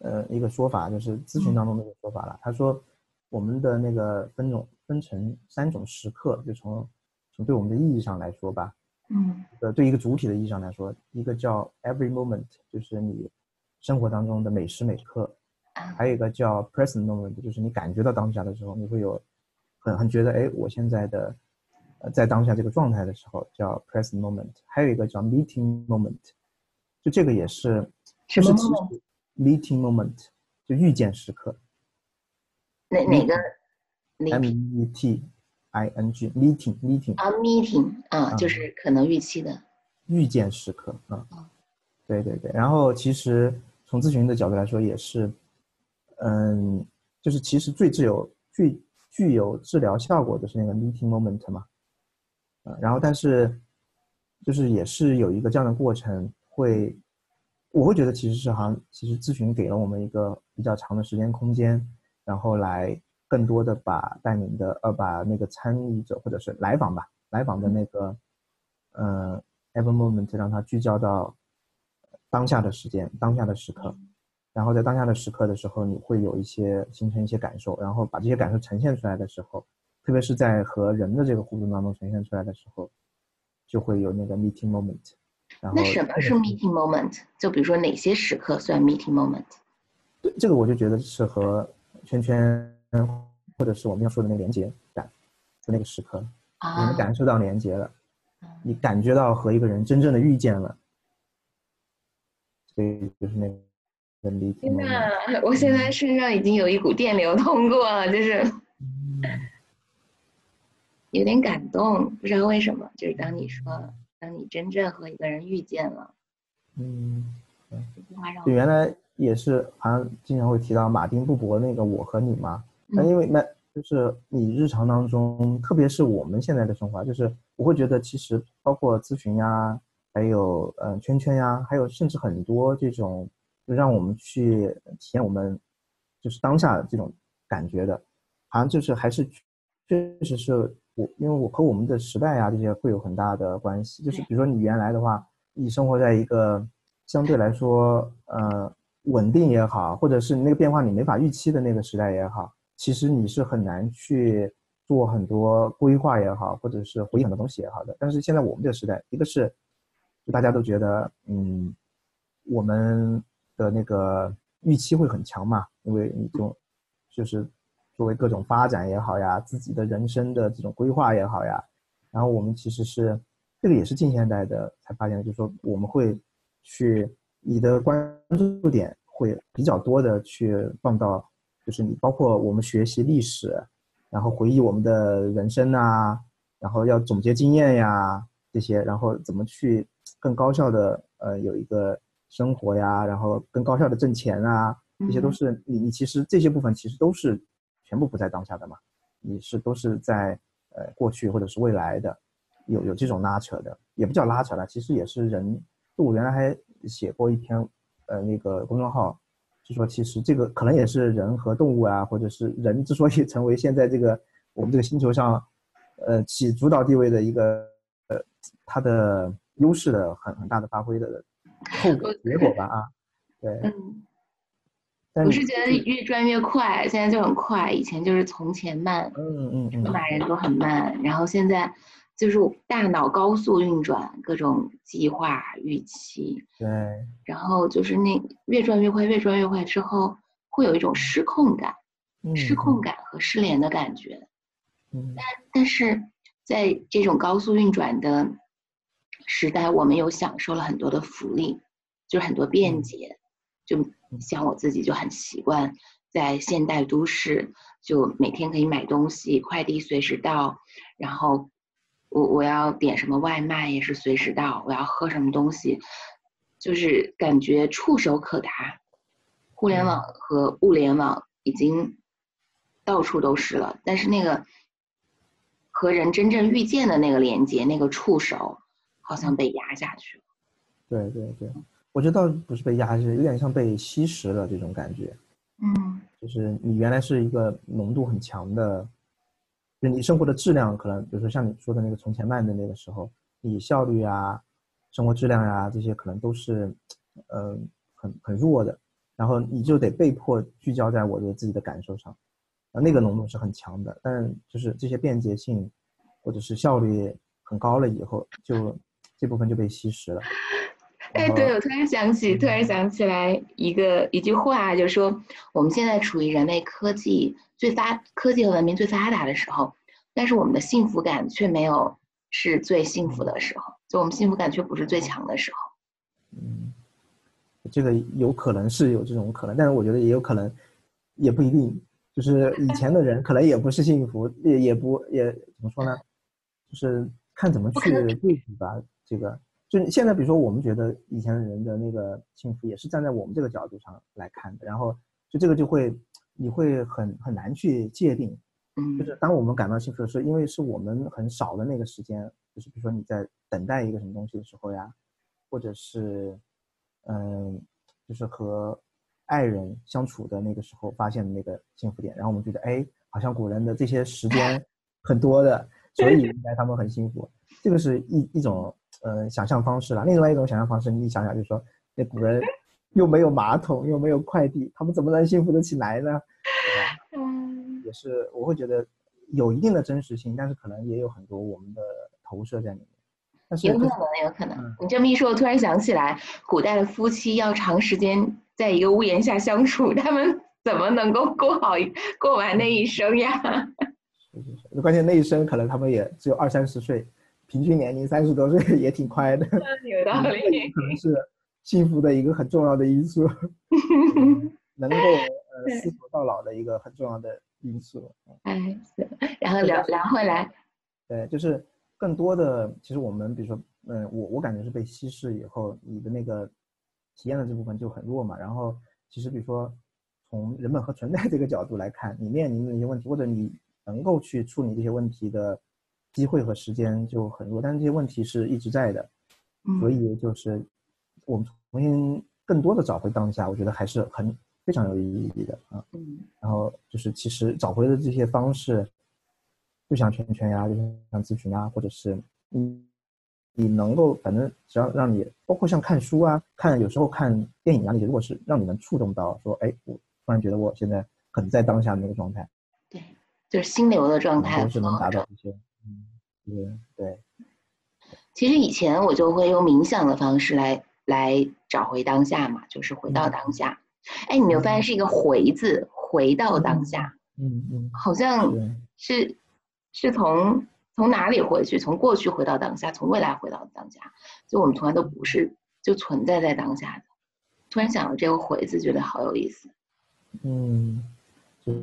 [0.03, 2.35] 呃，一个说法就是咨询当中的一个说法了。
[2.41, 2.83] 他说，
[3.29, 6.89] 我们的那个分种分成三种时刻，就从
[7.35, 8.73] 从对我们的意义上来说吧，
[9.09, 13.29] 嗯，呃，对一个主体的意义上来说，一个叫 every moment，就是你
[13.79, 15.31] 生活当中的每时每刻，
[15.73, 19.21] 还有一个叫 present moment，就是你感觉到当下的时候，你会有
[19.79, 21.35] 很很觉得，哎，我现在的
[21.99, 26.17] 呃在当下这个状态的时候叫 present moment，还有一个叫 meeting moment，
[27.01, 27.89] 就这个也是
[28.27, 30.27] 什么 moment？Meeting moment
[30.67, 31.55] 就遇见时刻，
[32.89, 33.33] 哪哪个
[34.17, 35.23] ？M E T
[35.71, 39.57] I N G meeting meeting 啊，meeting 啊，就是可能预期的。
[40.07, 41.25] 遇见时刻啊。
[42.05, 45.31] 对对对，然后其实从咨询的角度来说，也是，
[46.23, 46.85] 嗯，
[47.21, 48.81] 就是其实最具有最
[49.11, 51.65] 具有治疗效果的是那个 meeting moment 嘛，
[52.63, 53.59] 呃，然后但是
[54.45, 56.97] 就是也是有一个这样的过程会。
[57.73, 61.81] 我会觉得其实是好像，其实咨询给了我们一个比较长的时间空间，
[62.25, 68.13] 然后来更多的把带领的呃把那个参与者或者是来访吧，来访的那个，
[68.91, 69.41] 呃
[69.75, 71.33] ，，ever moment，让它聚焦到
[72.29, 73.95] 当下的时间、当下的时刻，
[74.53, 79.65] 然后在当下的时刻的时候，你会有一些形成一些感受，然后把这些感受呈现出来的时候，
[80.03, 82.89] 特别是在和人的这个互动当中呈现出来的时候，
[83.67, 85.13] 就会有那个 meeting moment。
[85.59, 87.21] 然后那什么是 meeting moment？
[87.37, 89.43] 就比如说哪些时刻算 meeting moment？
[90.21, 91.69] 对这个我就觉得是和
[92.05, 92.77] 圈圈
[93.57, 95.09] 或者是我们要说的那个连接感
[95.61, 97.91] 就那个时刻，你啊能，感受到连接了，
[98.63, 100.77] 你感觉到和一个人真正的遇见了，
[102.73, 103.55] 所以就是那个
[104.21, 104.75] 天。
[104.77, 108.43] 呐，我现在身上已经有一股电流通过了，就是
[111.11, 112.89] 有点感动，不知道为什么。
[112.95, 113.65] 就是当你说，
[114.19, 116.13] 当你真正和一个人遇见了，
[116.77, 117.25] 嗯，
[118.45, 129.79] 原来也是好像经常会提到马丁布伯那个我和你嘛，那嗯因为那就是你日常当中，特别是我们现在的生活啊，就是我会觉得其实包括咨询呀，
[130.13, 133.40] 还有嗯、呃圈圈呀，还有甚至很多这种就
[133.75, 134.67] 让我们去
[134.99, 135.59] 体验我们
[136.21, 137.11] 就是当下的这种
[137.47, 137.95] 感觉的，
[138.47, 139.27] 好像就是还是
[139.87, 140.53] 确实是
[140.95, 146.65] 我因为我和我们的时代啊这些会有很大的关系，就是比如说你原来的话，你生活在一个
[147.07, 154.53] 相对来说呃稳定也好，或者是那个变化你没法预期的那个时代也好，其实你是很难去
[154.87, 157.95] 做很多规划也好，或者是回忆很多东西也好的。
[157.99, 159.51] 但是现在我们这个时代，一个是
[160.25, 161.73] 就大家都觉得嗯
[162.45, 163.23] 我们
[163.57, 166.57] 的那个预期会很强嘛，因为你就
[167.09, 167.47] 就是
[167.95, 171.63] 作为各种发展也好呀，自己的人生的这种规划也好呀，
[172.11, 173.19] 然后我们其实是
[173.61, 176.19] 这个也是近现代的才发现，就是说我们会
[176.63, 177.09] 去
[177.39, 181.23] 你的关注点会比较多的去放到，
[181.65, 183.55] 就是你包括我们学习历史，
[184.09, 186.19] 然后回忆我们的人生啊，
[186.59, 189.87] 然后要总结经验呀这些，然后怎么去
[190.19, 191.99] 更高效的呃有一个
[192.31, 197.39] 生活呀，然后更高效的挣钱啊，这些都嗯是你你其实这些部分其实都是
[197.83, 198.77] 全部不在当下的嘛，
[199.19, 200.39] 你是都是在
[200.69, 202.17] 呃过去或者是未来的，
[202.67, 205.61] 有有这种拉扯的，也不叫拉扯了，其实也是人。
[205.97, 207.59] 就我原来还写过一篇
[208.07, 209.19] 呃那个公众号，
[209.61, 214.17] 就说其实这个可能也是人和动物啊，或者是人之所以成为现在这个
[214.53, 215.43] 我们这个星球上
[216.07, 217.67] 呃起主导地位的一个
[218.07, 218.17] 呃
[218.65, 221.21] 它的优势的很很大的发挥的
[221.69, 222.83] 后果结果吧啊，
[223.39, 223.51] 对。
[225.13, 231.73] 嗯，我是觉得越转越快，现在就很快，以前就是从前慢，嗯嗯嗯马人都很慢，然后现在
[232.17, 236.67] 就是大脑高速运转，各种计划、预期，对，
[237.25, 240.17] 然后就是那越转越快，越转越快之后，
[240.49, 241.75] 会有一种失控感、
[242.23, 244.27] 嗯失控感和失联的感觉。
[244.93, 246.03] 嗯但但是
[246.45, 248.29] 在这种高速运转的
[249.25, 251.61] 时代，我们有享受了很多的福利，
[252.07, 253.17] 就是很多便捷。
[253.65, 255.73] 就像我自己就很习惯
[256.11, 260.57] 在现代都市，就每天可以买东西，快递随时到，
[260.97, 261.49] 然后
[262.09, 265.79] 我我要点什么外卖也是随时到，我要喝什么东西，
[266.59, 268.49] 就是感觉触手可达。
[269.53, 271.97] 互联网和物联网已经
[272.83, 274.43] 到处都是了，但是那个
[275.69, 278.57] 和人真正遇见的那个连接，那个触手，
[279.11, 280.23] 好像被压下去了。
[280.87, 281.49] 对对对，
[281.91, 285.13] 我觉得倒不是被压，是有点像被吸食了这种感觉。
[285.61, 288.87] 嗯就是你原来是一个浓度很强的，
[289.81, 294.41] 就你生活的质量可能，比如说像你说的那个从前慢的那个时候，你效率啊、
[294.91, 296.73] 生活质量呀、这些可能都是，
[297.27, 297.59] 呃，
[297.93, 298.79] 很很弱的，
[299.17, 302.15] 然后你就得被迫聚焦在我的自己的感受上，
[302.71, 305.69] 啊，那个浓度是很强的，但就是这些便捷性
[306.21, 308.77] 或者是效率很高了以后，就
[309.21, 310.21] 这部分就被稀释了。
[311.13, 319.71] 哎，对，我突然想起，突然想起来一个一句话，就是说我们现在处于人类科技最发、科技和文明最发达的时候，
[320.15, 321.95] 但是我们的幸福感却没有
[322.31, 326.39] 是最幸福的时候，就我们幸福感却不是最强的时候。
[326.41, 326.73] 嗯，
[327.71, 330.51] 这个有可能是有这种可能，但是我觉得也有可能，
[331.15, 331.79] 也不一定。
[332.13, 335.95] 就是以前的人可能也不是幸福，也也不也怎么说呢？
[336.69, 338.81] 就是看怎么 去对比吧。
[339.11, 344.65] 这个就现在，比如说我们觉得以前的人的那个幸福，也是站在我们这个角度上来看的。
[344.65, 344.95] 然后
[345.29, 345.93] 就这个就会
[346.35, 348.29] 你会很很难去界定。
[348.73, 352.23] 就嗯是当我们感到幸福的时候，因为是我们很少的那个时间，
[352.55, 354.89] 就是比如说你在等待一个什么东西的时候呀，
[355.49, 356.33] 或者是，
[357.07, 357.61] 嗯，
[358.07, 358.79] 就是和
[359.25, 364.65] 爱人相处的那个时候发现的那个幸福点，然后我们觉得，哎，好像古人的这些时间
[365.03, 367.29] 很多的，所以应该他们很幸福。
[367.61, 370.03] 这个是一一种呃想象方式了。
[370.05, 371.63] 另外一种想象方式，你想想，就是说
[371.95, 372.41] 那古人
[372.93, 376.21] 又没有马桶，又没有快递，他们怎么能幸福得起来呢？
[377.17, 378.85] 嗯，也是，我会觉得
[379.33, 381.81] 有一定的真实性，但是可能也有很多我们的
[382.23, 382.87] 投射在里面。
[383.63, 383.89] 有可能，
[384.23, 384.57] 有可能。
[384.79, 391.73] 你这么一说，我突然想起来，古代的夫妻要长时间在一个屋檐下相处，他们怎么能够过好
[392.17, 393.29] 过完那一生呀？
[394.31, 397.05] 是是是，关键那一生可能他们也只有二三十岁，
[397.51, 399.45] 平均年龄三十多岁也挺快的。
[399.83, 401.13] 有道理，可能是
[401.63, 403.27] 幸福的一个很重要的因素，
[404.75, 408.09] 能够呃厮守到老的一个很重要的因素。
[408.43, 408.79] 哎，
[409.41, 410.49] 然后聊聊回来，
[411.09, 411.61] 对，就是。
[411.97, 416.49] 更多的，其实我们比如说，嗯，我我感觉是被稀释以后，你的那个
[417.13, 418.35] 体验的这部分就很弱嘛。
[418.35, 418.75] 然后，
[419.07, 419.71] 其实比如说，
[420.27, 423.53] 从人本和存在这个角度来看，你面临的一些问题，或者你
[423.85, 425.55] 能够去处理这些问题的
[426.13, 427.61] 机会和时间就很弱。
[427.61, 429.09] 但是这些问题是一直在的，
[429.79, 430.61] 所以就是
[431.25, 435.83] 我们重新更多的找回当下，我觉得还是很非常有意义的啊。
[435.91, 436.19] 嗯。
[436.39, 438.87] 然后就是其实找回的这些方式。
[439.89, 440.75] 就像圈圈呀，就
[441.11, 442.81] 像咨询啊，或者是你，
[443.55, 447.29] 你能够反正只要让你，包括像看书啊，看有时候看
[447.61, 449.93] 电影啊那些，如果是让你能触动到，说哎，我
[450.25, 452.47] 突然觉得我现在很在当下那个状态，
[452.89, 453.03] 对，
[453.49, 455.53] 就是心流的状态，都是能达到一些，
[456.45, 457.19] 嗯，对对。
[458.33, 463.81] 其实以前我就会用冥想的方式来来找回当下嘛，就是回到当下。
[464.27, 468.53] 哎，你没有发现是一个“回”字，回到当下，嗯嗯，好像
[468.97, 469.37] 是。
[469.93, 471.77] 是从从哪里回去？
[471.77, 473.99] 从过去回到当下，从未来回到当下，
[474.47, 477.03] 就我们从来都不是就存在在当下的。
[477.69, 479.69] 突然想到这个“回”字，觉得好有意思。
[480.43, 481.03] 嗯，
[481.65, 481.73] 就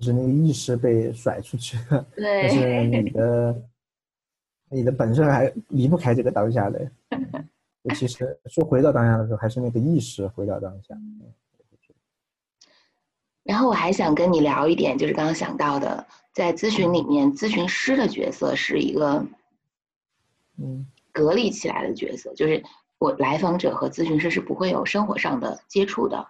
[0.00, 3.62] 是那个意识被甩出去了，对，但是你的
[4.70, 6.90] 你的本身还离不开这个当下的。
[7.94, 10.94] 其实说回到当下的时候，还是那个意识回到当下。
[13.44, 19.24] 然后我还想跟你聊一点，就是刚刚想到的，在咨询里面，咨询师的角色是一个，
[20.58, 22.62] 嗯，隔离起来的角色，就是
[22.98, 26.26] 我来访者和咨询师是不会有生活上的接触的，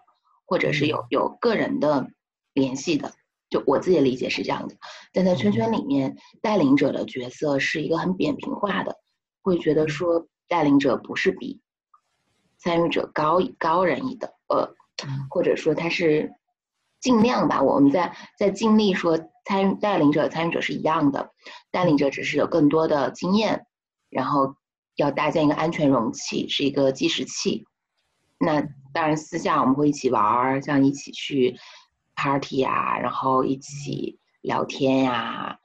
[0.47, 2.09] 或者是有有个人的
[2.53, 3.13] 联系的，
[3.51, 4.77] 就我自己的理解是这样的。
[5.13, 8.97] 但在圈圈里面，带领者的角色是一个很扁平化的，
[9.43, 11.61] 会觉得说带领者不是比
[12.59, 14.75] 参与者高高人一等，呃，
[15.31, 16.33] 或者说他是。
[17.01, 21.31] 尽量吧，我们在在尽力说参带领者参与者是一样的，
[21.71, 23.67] 带领者只是有更多的经验，
[24.11, 24.57] 然后
[24.97, 27.65] 要搭建一个安全容器，是一个计时器。
[28.41, 28.61] 那
[28.93, 31.57] 当然私下我们会一起玩儿，像一起去
[32.19, 35.57] party 呀，然后一起聊天呀。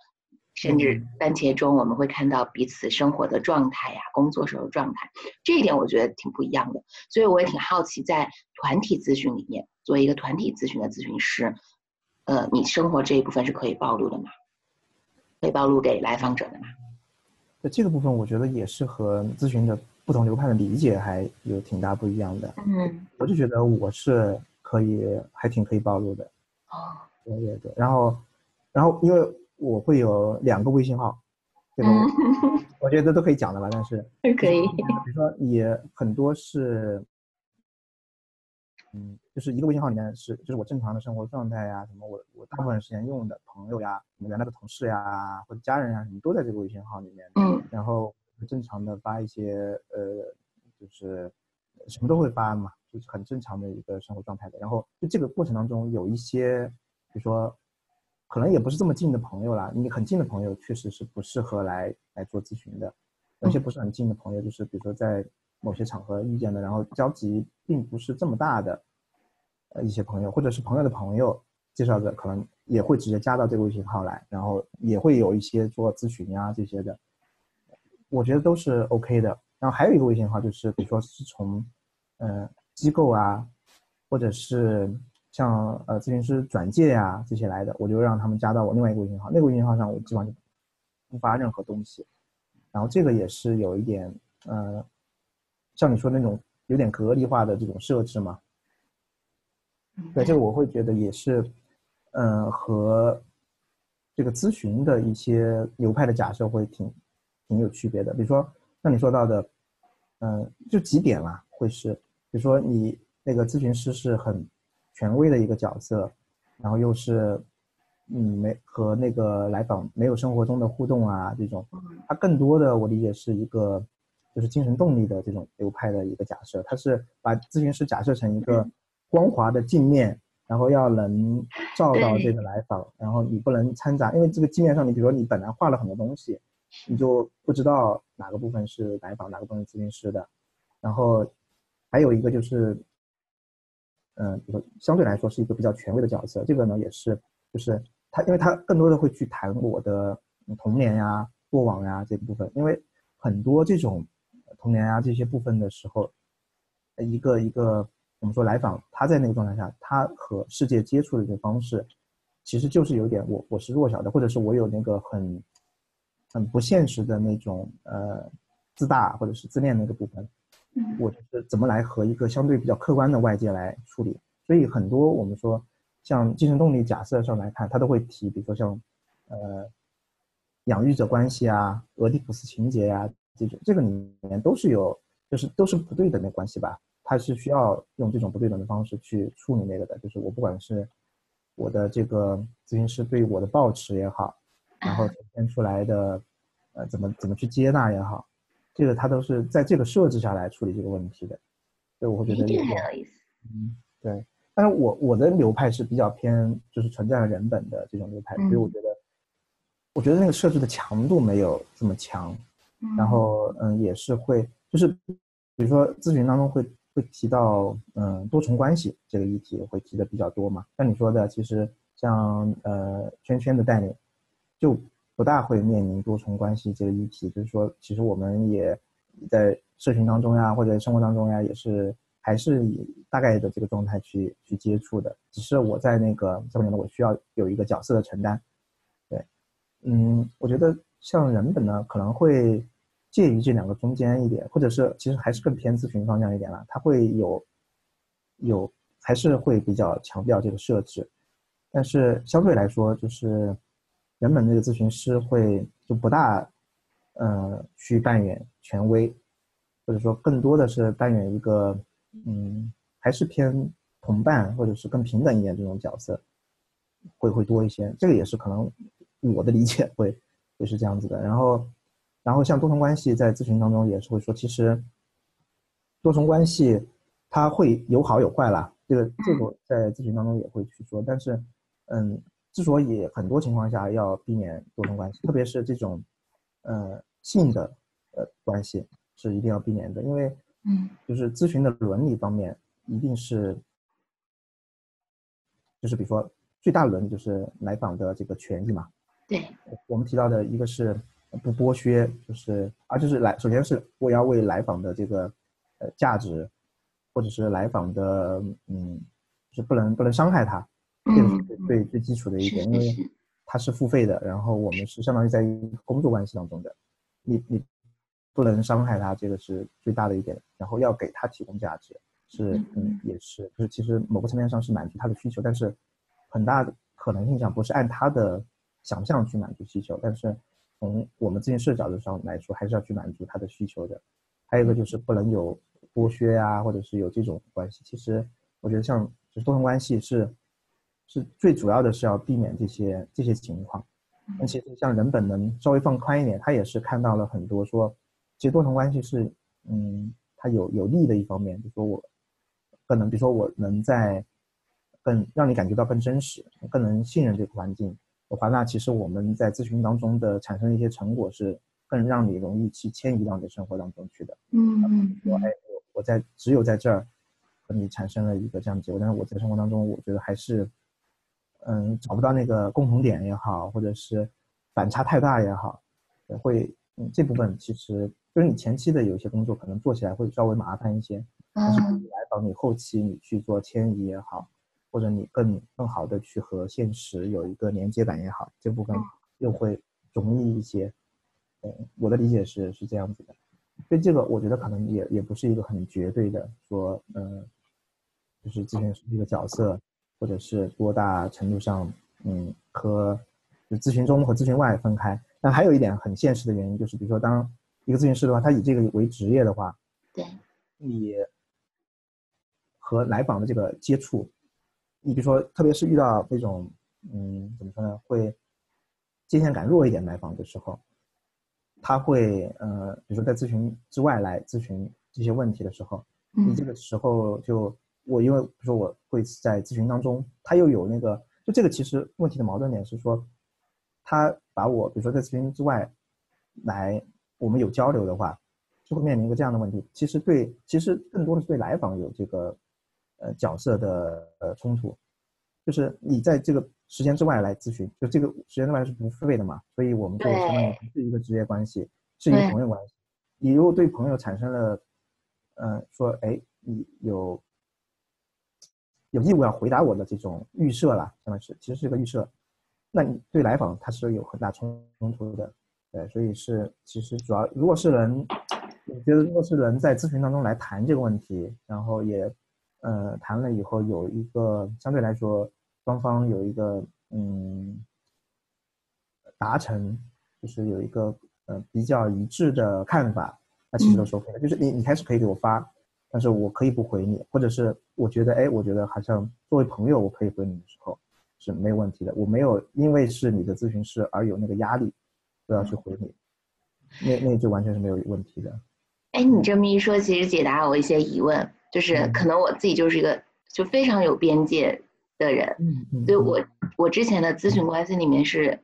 [0.56, 5.10] 甚至番茄中，我们会看到彼此生活的状态呀，工作时候的状态，
[5.44, 6.80] 这一点我觉得挺不一样的。
[7.10, 8.30] 所以我也挺好奇，在
[8.62, 11.54] 团体咨询里面，作为一个团体咨询的咨询师，
[12.26, 14.26] 呃，你生活这一部分是可以暴露的吗？
[15.42, 16.68] 可以暴露给来访者的吗？
[17.60, 22.54] 那这个部分，我觉得也是和咨询的不同流派的理解还有挺大不一样的。
[22.68, 26.30] 嗯，我就觉得我是可以，还挺可以暴露的。
[26.74, 28.18] 哦，对对对，然后，
[28.72, 29.40] 然后因为。
[29.58, 31.18] 我会有两个微信号，
[31.78, 31.90] 对吧？
[32.82, 34.04] 我觉得都可以讲的吧，但是
[34.38, 34.62] 可以。
[34.76, 37.02] 比如说也很多是，
[38.94, 47.26] 嗯，就是一个微信号里面是，就是我正常的生活状态呀，什么我我大部分时间用的朋友呀，什么原来的同事呀，或者家人呀，什么都在这个微信号里面。
[47.36, 47.64] 嗯。
[47.72, 48.14] 然后
[48.50, 50.36] 正常的发一些呃，
[50.78, 51.32] 就是
[51.88, 54.60] 什么都会发嘛，就是很正常的一个生活状态的。
[54.60, 56.66] 然后就这个过程当中有一些，
[57.12, 57.54] 比如说。
[58.30, 62.92] 可能也不是这么近的朋友啦，你很近的朋友确实是不适合来来做咨询的，
[63.42, 65.24] 有些不是很近的朋友，就是比如说在
[65.60, 68.84] 某些场合遇见的，然后交集并不是这么大的，
[69.76, 71.40] 呃一些朋友，或者是朋友的朋友
[71.76, 76.98] 介绍的，可能也会直接加到这个微信号来，然后也会有一些做咨询呀这些的，
[78.10, 79.30] 我觉得都是 OK 的。
[79.60, 81.64] 然后还有一个微信号就是，比如说是从，
[82.18, 83.48] 呃机构啊，
[84.10, 84.94] 或者是。
[85.34, 90.34] 像呃咨询师转介呀这些来的，我就让他们加到我另外一个微信号，那个微信号上我基本上就
[91.10, 92.06] 不发任何东西。
[92.72, 94.14] 然后这个也是有一点
[94.46, 94.86] 呃，
[95.74, 98.40] 像你说那种有点隔离化的这种设置嘛。
[100.14, 101.44] 对，这个我会觉得也是，
[102.12, 103.20] 嗯，和
[104.16, 106.94] 这个咨询的一些流派的假设会挺
[107.48, 108.14] 挺有区别的。
[108.14, 108.48] 比如说
[108.84, 109.50] 像你说到的，
[110.20, 112.00] 嗯，就几点啦，会是，
[112.34, 114.46] 比如说你那个咨询师是很。
[114.96, 116.08] 权威的一个角色，
[116.56, 117.42] 然后又是，
[118.14, 121.66] 嗯，没和那个来访没有生活中的互动啊，这种，
[122.08, 123.84] 它更多的我理解是一个，
[124.36, 128.64] 就是精神动力的这种流派的一个假设，它是把咨询师假设成一个
[129.10, 130.16] 光滑的镜面，
[130.46, 131.44] 然后要能
[131.76, 136.40] 照到这个来访，然后你不能掺杂，因为这个镜面上，你比如说你本来画了很多东西，
[136.88, 140.30] 你就不知道哪个部分是来访，哪个部分是咨询师的。
[140.80, 141.26] 然后
[141.94, 142.76] 还有一个就是，
[144.16, 147.16] 嗯，比如说相对来说是一个比较权威的角色，这个呢也是，
[147.54, 147.80] 就是
[148.10, 150.20] 他，因为他更多的会去谈我的
[150.58, 152.84] 童年呀、过往呀这部分，因为
[153.16, 154.06] 很多这种。
[154.60, 156.10] 童年啊这些部分的时候，
[156.98, 157.86] 一个一个
[158.20, 161.86] 我们说来访，他在那个状态下，他和世界接触的这个方式，
[162.46, 165.44] 其实就是有点我我是弱小的，或者是我有那个很
[166.32, 168.32] 很不现实的那种呃
[168.76, 170.26] 自大或者是自恋那个部分，
[171.00, 174.20] 我就是怎么来和一个相对比较客观的外界来处理？
[174.46, 175.64] 所以很多我们说
[176.04, 178.82] 像精神动力假设上来看，他都会提，比如说像
[179.28, 179.70] 呃
[180.66, 183.10] 养育者关系啊、俄狄浦斯情节呀。
[183.36, 184.96] 这种这个里面都是有，
[185.28, 186.80] 就是都是不对等的关系吧？
[187.04, 189.98] 他是需要用这种不对等的方式去处理那个的。
[189.98, 190.88] 就是我不管是
[191.56, 194.36] 我的这个咨询师对我的抱持也好，
[194.80, 196.22] 然后呈现出来的
[196.74, 198.24] 呃怎么怎么去接纳也好，
[198.74, 201.40] 这个他都是在这个设置下来处理这个问题的。
[202.00, 203.12] 所以我会觉得这个很有意思。
[203.54, 204.26] 嗯，对。
[204.54, 208.88] 但是我我的流派是比较偏就是存在人本的这种流派，所以我觉得
[209.94, 212.36] 我觉得那个设置的强度没有这么强。
[212.98, 214.90] 然后，嗯，也是会，就是
[215.56, 216.62] 比如说咨询当中会
[216.94, 220.66] 会提到，嗯，多重关系这个议题会提的比较多嘛。
[220.76, 221.66] 像你说的，其实
[221.96, 223.96] 像呃圈圈的带领，
[224.60, 224.78] 就
[225.16, 227.30] 不大会面临多重关系这个议题。
[227.30, 228.78] 就是说，其实我们也
[229.30, 235.16] 在社群当中呀，或者生活当中呀，也是还是以大概的这个状态去去接触的。
[235.32, 238.42] 只是我在那个这里面，我需要有一个角色的承担。
[239.10, 239.26] 对，
[239.82, 242.66] 嗯，我觉得像人本呢，可能会。
[243.14, 246.66] 介于这两个中间一点，或者是其实还是更偏咨询方向一点了。
[246.68, 247.46] 它会有
[248.38, 251.08] 有还是会比较强调这个设置，
[251.72, 253.56] 但是相对来说，就是
[254.24, 256.50] 原本那个咨询师会就不大
[257.16, 259.14] 呃去扮演权威，
[259.86, 261.78] 或者说更多的是扮演一个
[262.26, 263.54] 嗯还是偏
[264.02, 266.20] 同伴或者是更平等一点这种角色，
[267.18, 267.94] 会会多一些。
[268.00, 268.72] 这个也是可能
[269.36, 270.18] 我的理解会
[270.58, 271.22] 会是这样子的。
[271.22, 271.68] 然后。
[272.26, 274.82] 然后像多重关系在咨询当中也是会说，其实
[276.02, 276.82] 多重关系
[277.30, 278.74] 它会有好有坏啦。
[278.88, 281.04] 这个这个在咨询当中也会去说。
[281.06, 281.38] 但是，
[281.88, 282.18] 嗯，
[282.54, 286.02] 之所以很多情况下要避免多重关系，特别是这种
[286.62, 287.64] 呃性的
[288.12, 290.34] 呃关系是一定要避免的，因为
[290.66, 293.58] 嗯，就是咨询的伦理方面一定是，
[295.82, 296.32] 就是比如说
[296.62, 298.88] 最大的伦理就是来访的这个权益嘛。
[299.28, 299.46] 对，
[299.88, 300.98] 我们提到的一个是。
[301.42, 305.24] 不剥削，就是啊，就是来，首先是我要为来访的这个
[305.80, 306.48] 呃价值，
[307.12, 309.02] 或者是来访的嗯，
[309.50, 310.64] 就是不能不能伤害他，
[311.16, 313.12] 这个是最最基础的一点，因为
[313.46, 315.44] 他是付费的，然后我们是相当于在
[315.86, 316.76] 工作关系当中的，
[317.24, 317.64] 你你
[318.34, 321.96] 不能伤害他，这个是最大的一点，然后要给他提供价值，
[322.28, 325.76] 是嗯也是，就是其实某个层面上是满足他的需求，但是
[326.30, 328.44] 很大的可能性上不是按他的
[328.82, 330.36] 想象去满足需求，但是。
[330.80, 334.02] 从我们咨询师角度上来说，还是要去满足他的需求的。
[334.48, 335.58] 还有一个就是不能有
[335.94, 337.82] 剥削啊，或者是有这种关系。
[337.86, 338.28] 其实
[338.60, 340.30] 我觉得像就是多重关系是
[341.08, 343.84] 是最主要的是要避免这些这些情况。
[344.40, 347.94] 那其实像人本能稍微放宽一点，他也是看到了很多说，
[348.38, 349.32] 其实多重关系是
[349.70, 352.02] 嗯，它有有利的一方面，就说我
[352.86, 354.24] 更能，比如说我能在
[355.02, 357.96] 更让你感觉到更真实，更能信任这个环境。
[358.30, 364.36] 的话，那其实我们在咨询当中的产生的一些成果是更让你容易去迁移到你的生活当中去的。
[364.52, 365.22] 嗯嗯。
[365.26, 367.06] 我哎，我我在只有在这儿
[367.62, 370.68] 和你产生了一个这样结果，但是我在生活当中，我觉得还是
[371.66, 374.30] 嗯找不到那个共同点也好，或者是
[374.74, 375.82] 反差太大也好，
[376.42, 384.50] 会嗯这部分其实就是你前期的有些工作可能做起来会稍微麻烦一些，但是来访你后期你去做迁移也好。
[384.92, 388.96] 或者你更更好的去和现实有一个连接感也好，这部分
[389.40, 389.82] 又会
[390.14, 390.94] 容易一些。
[391.62, 393.34] 嗯，我的理解是是这样子的。
[393.90, 397.44] 所以这个我觉得可能也也不是一个很绝对的说，嗯，
[398.44, 399.82] 就是咨询师这个角色，
[400.20, 401.92] 或者是多大程度上，
[402.24, 403.20] 嗯，和
[403.70, 405.20] 就咨询中和咨询外分开。
[405.42, 407.50] 但还有一点很现实的原因就是，比如说当
[407.86, 409.78] 一个咨询师的话，他以这个为职业的话，
[410.14, 410.26] 对，
[410.78, 411.16] 你
[412.80, 414.30] 和来访的这个接触。
[415.02, 416.72] 你比如说，特别是遇到那种，
[417.12, 418.34] 嗯，怎么说呢，会
[419.28, 420.80] 界限感弱一点来访的时候，
[421.82, 433.26] 他会呃，比如说在咨询之外来咨询这些问题的时候，你这个时候就我因为比如说我会在咨询当中，他又有那个，就这个其实问题的矛盾点是说，
[434.04, 435.90] 他把我比如说在咨询之外
[436.64, 437.02] 来
[437.38, 438.38] 我们有交流的话，
[438.86, 442.58] 就会面临一个这样的问题，其实对，其实更多的是对来访有这个
[443.18, 444.98] 呃角色的呃冲突，
[445.66, 446.68] 就是你在这个。
[446.90, 451.90] 时间之外来咨询，就这个时间之外是不付费的嘛，所以我们就相当于不是一个职业关系，
[452.20, 452.94] 是一个朋友关系。
[453.40, 454.80] 你如果对朋友产生了，
[455.56, 457.42] 嗯，说哎，你有
[459.14, 462.28] 有义务要回答我的这种预设啦，相当于是其实是个预设，
[462.92, 464.84] 那你对来访他是有很大冲
[465.18, 465.54] 突的，
[465.92, 468.26] 对，所以是其实主要如果是人，
[468.88, 472.30] 我觉得如果是人在咨询当中来谈这个问题，然后也
[472.82, 475.50] 呃谈了以后有一个相对来说。
[475.86, 477.78] 双方有一个嗯
[479.38, 480.00] 达成，
[480.42, 481.14] 就是有一个
[481.48, 483.38] 呃比较一致的看法，
[483.70, 484.40] 那其实都是 OK 的。
[484.40, 485.60] 就是你你开始可以给我发，
[486.14, 490.96] 但是我可以不回你，或者是我觉得哎，我觉得好像作为朋友我可以回你的时候
[491.40, 492.14] 是没有问题的。
[492.14, 494.94] 我没有因为是你的咨询师而有那个压力，
[495.48, 496.14] 都要去回你，
[497.02, 498.60] 那那就完全是没有问题的。
[499.14, 503.20] 哎，你这么一说，其实解答了我一些疑问，就是可能我自己就是一个
[503.52, 504.80] 就非常有边界。
[505.20, 506.44] 的人，嗯所以我
[506.76, 508.60] 我之前的咨询关系里面是，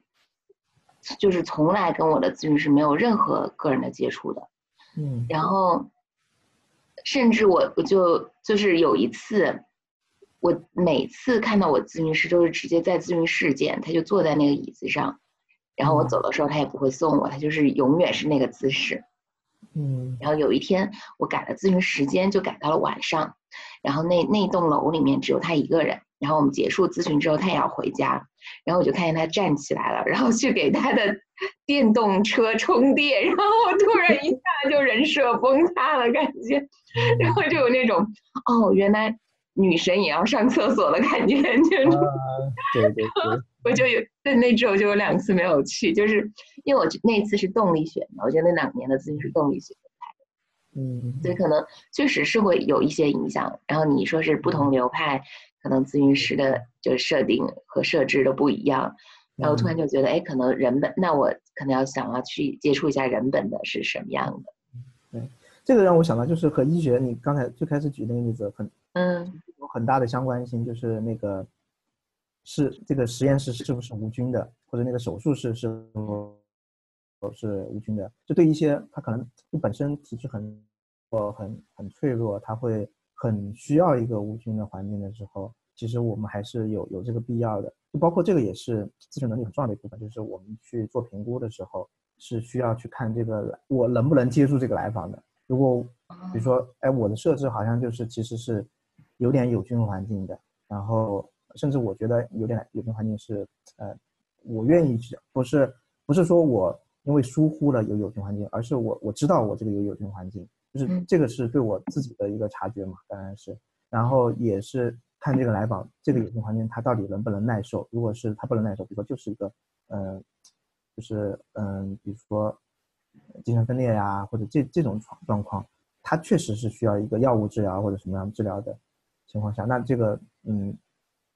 [1.20, 4.42] 就是从来跟我的咨询师没有任何个人的接触的，
[4.98, 5.86] 嗯，然后，
[7.06, 9.64] 甚至我我就就是有一次，
[10.40, 15.20] 我每次看到我咨询师都是直接在咨询室见，他就坐在那个椅子上，
[15.76, 19.04] 然后我走的时候他也不会送我，他就是永远是那个姿势，
[19.76, 23.36] 嗯，然后有一天我改了咨询时间，就改到了晚上，
[23.82, 26.00] 然后那那栋楼里面只有他一个人。
[26.20, 28.28] 然后我们结束咨询之后，他也要回家，
[28.66, 31.16] 然后我就看见他站起来了，然后去给他的
[31.66, 36.62] 电动车充电，然后我突然一下就人设崩塌了，感觉，
[37.20, 38.00] 然后就有那种
[38.46, 39.16] 哦，原来
[39.54, 41.72] 女神也要上厕所的感觉，就
[42.74, 43.10] 对对对，
[43.64, 46.30] 我就有在那之后就有两次没有去，就是
[46.64, 51.64] 因为我那次是动力学的，我觉得那两年的咨询是动力学派的，嗯，所以可能
[51.94, 53.60] 确实是会有一些影响。
[53.68, 55.22] 然后你说是不同流派。
[55.62, 58.96] 可能咨询师的就设定和设置都不一样，
[59.40, 64.54] 然后突然就觉得，哎，可能人本，那我可能要想要去接触一下人本的是什么样的。
[65.12, 65.30] 对，
[65.64, 71.46] 这个让我想到就是和医学，你刚才最开始举那个例子很，嗯，有很大的相关性，就是那个
[72.44, 76.38] 是这个实验室是不是无菌的，或者那个手术室是否
[77.34, 80.64] 是无菌的，就对一些他可能就本身体质很
[81.10, 82.90] 呃很很脆弱，他会。
[83.22, 87.74] 很需要一个无菌的环境的时候，其实我们还是有有这个必要的。
[87.92, 95.22] 就包括这个也是咨询能力很重要的一部分，就是我们去做评估的时候，是需要去看这个我能不能接住这个来访的。
[95.48, 95.82] 如果
[96.32, 98.66] 比如说，哎，我的设置好像就是其实是
[99.18, 103.96] 有点有菌环境的，然后甚至我觉得有点有菌环境是，呃，
[104.44, 105.74] 我愿意去，不是
[106.06, 110.48] 不是说我因为疏忽了有有菌环境，而是我我知道我这个有有菌环境。
[110.72, 113.58] 就是这个是对我自己的一个察觉嘛，当然是，
[113.90, 117.88] 然后也是看这个来访这个有菌环境他到底能不能耐受。
[117.92, 119.52] 如果是他不能耐受，比如说就是一个，
[119.88, 120.24] 嗯，
[120.96, 122.58] 就是嗯，比如说
[123.44, 125.66] 精神分裂呀，或者这这种状状况，
[126.02, 128.78] 他确实是需要一个药物治疗或者什么样治疗的
[129.28, 130.72] 情况下，那这个嗯，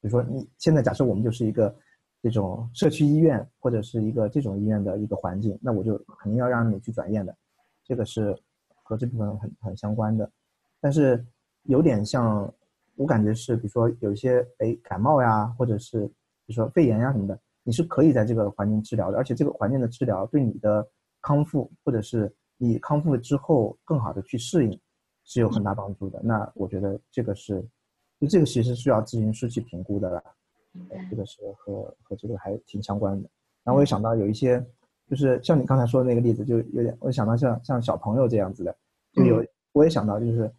[0.01, 1.75] 比如说你现在假设我们就是一个
[2.21, 7.35] 这种社区医院或者是一个这种医院的一个环境，那我就肯定要让你去转院的，
[7.83, 8.37] 这个是。
[8.85, 10.29] 和这部分很很相关的，
[10.81, 11.25] 但是
[11.63, 12.53] 有点像，
[13.03, 16.07] 我感觉是，比如说有一些哎感冒呀，或者是
[16.45, 20.87] 比如说肺炎呀什么的，你是可以在这个环境治疗的，而且这个环境的治疗对你的
[21.21, 24.79] 康复，或者是你康复之后更好的去适应，
[25.25, 26.21] 是有很大帮助的。
[26.23, 27.61] 那我觉得这个是，
[28.21, 30.23] 就这个其实需要咨询师去评估的了，
[31.09, 33.29] 这个是和和这个还挺相关的。
[33.65, 34.65] 然后我也想到有一些。
[35.09, 38.75] 就是像你刚才说的那个例子，就有点，我想到像像小朋友这样子的，
[39.11, 40.51] 就有我也想到，就是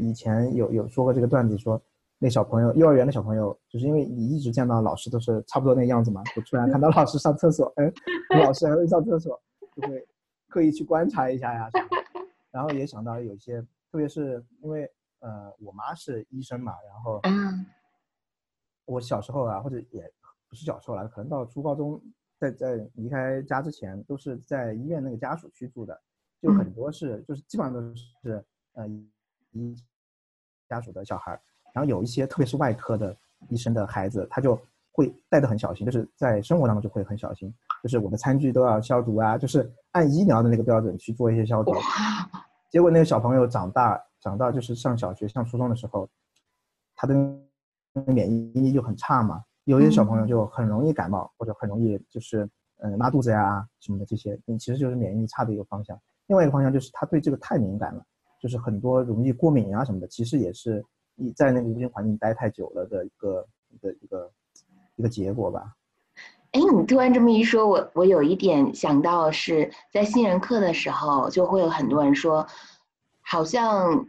[0.00, 1.80] 以前有有说过这个段子，说
[2.18, 7.92] 那小朋友幼儿园的小朋友，就是因为你一直见到老师都是差不多那个样子嘛，就突然看到老师上厕所，哎，
[8.42, 9.40] 老师还会上厕所，
[9.76, 10.06] 就会
[10.48, 11.70] 刻意去观察一下呀。
[12.50, 14.90] 然后也想到有一些，特别是因为
[15.20, 17.20] 呃我妈是医生嘛，然后
[18.86, 20.10] 我小时候啊，或者也
[20.48, 22.00] 不是小时候了，可能到初高中。
[22.36, 25.98] 在在离开家之前，都是在医院那个家属区住的，
[26.42, 28.86] 就很多是就是基本上都是呃
[29.54, 29.74] 医
[30.68, 31.40] 家属的小孩儿，
[31.74, 33.16] 然后有一些特别是外科的
[33.48, 34.60] 医生的孩子，他就
[34.92, 37.52] 会带的很小心，就是在生活当中就会很小心，
[37.82, 41.72] 就是我的餐具都要消毒啊，就是按医疗的那个标准去做一些消毒。
[42.70, 46.08] 结果那个小朋友长大长到就是上小学、上初中的时候，
[46.96, 47.14] 他的
[48.06, 49.42] 免疫力就很差嘛。
[49.64, 52.48] 有些小朋友就很容易感冒，或者很容易就是
[52.78, 55.98] 嗯拉肚子呀什么的这些，其实就是免疫力差的一个方向。
[56.26, 58.04] 另外一个方向就是他对这个太敏感了，
[58.44, 60.84] 就是很多容易过敏啊什么的，其实也是
[61.16, 64.30] 你在那个无菌环境待太久了的一个一个一个。
[64.96, 65.74] 一个结果吧。
[66.52, 72.46] 哎，你突然这么一说，我我有一点想到是在新人课的时候，就会有很多人说，
[73.20, 74.06] 好像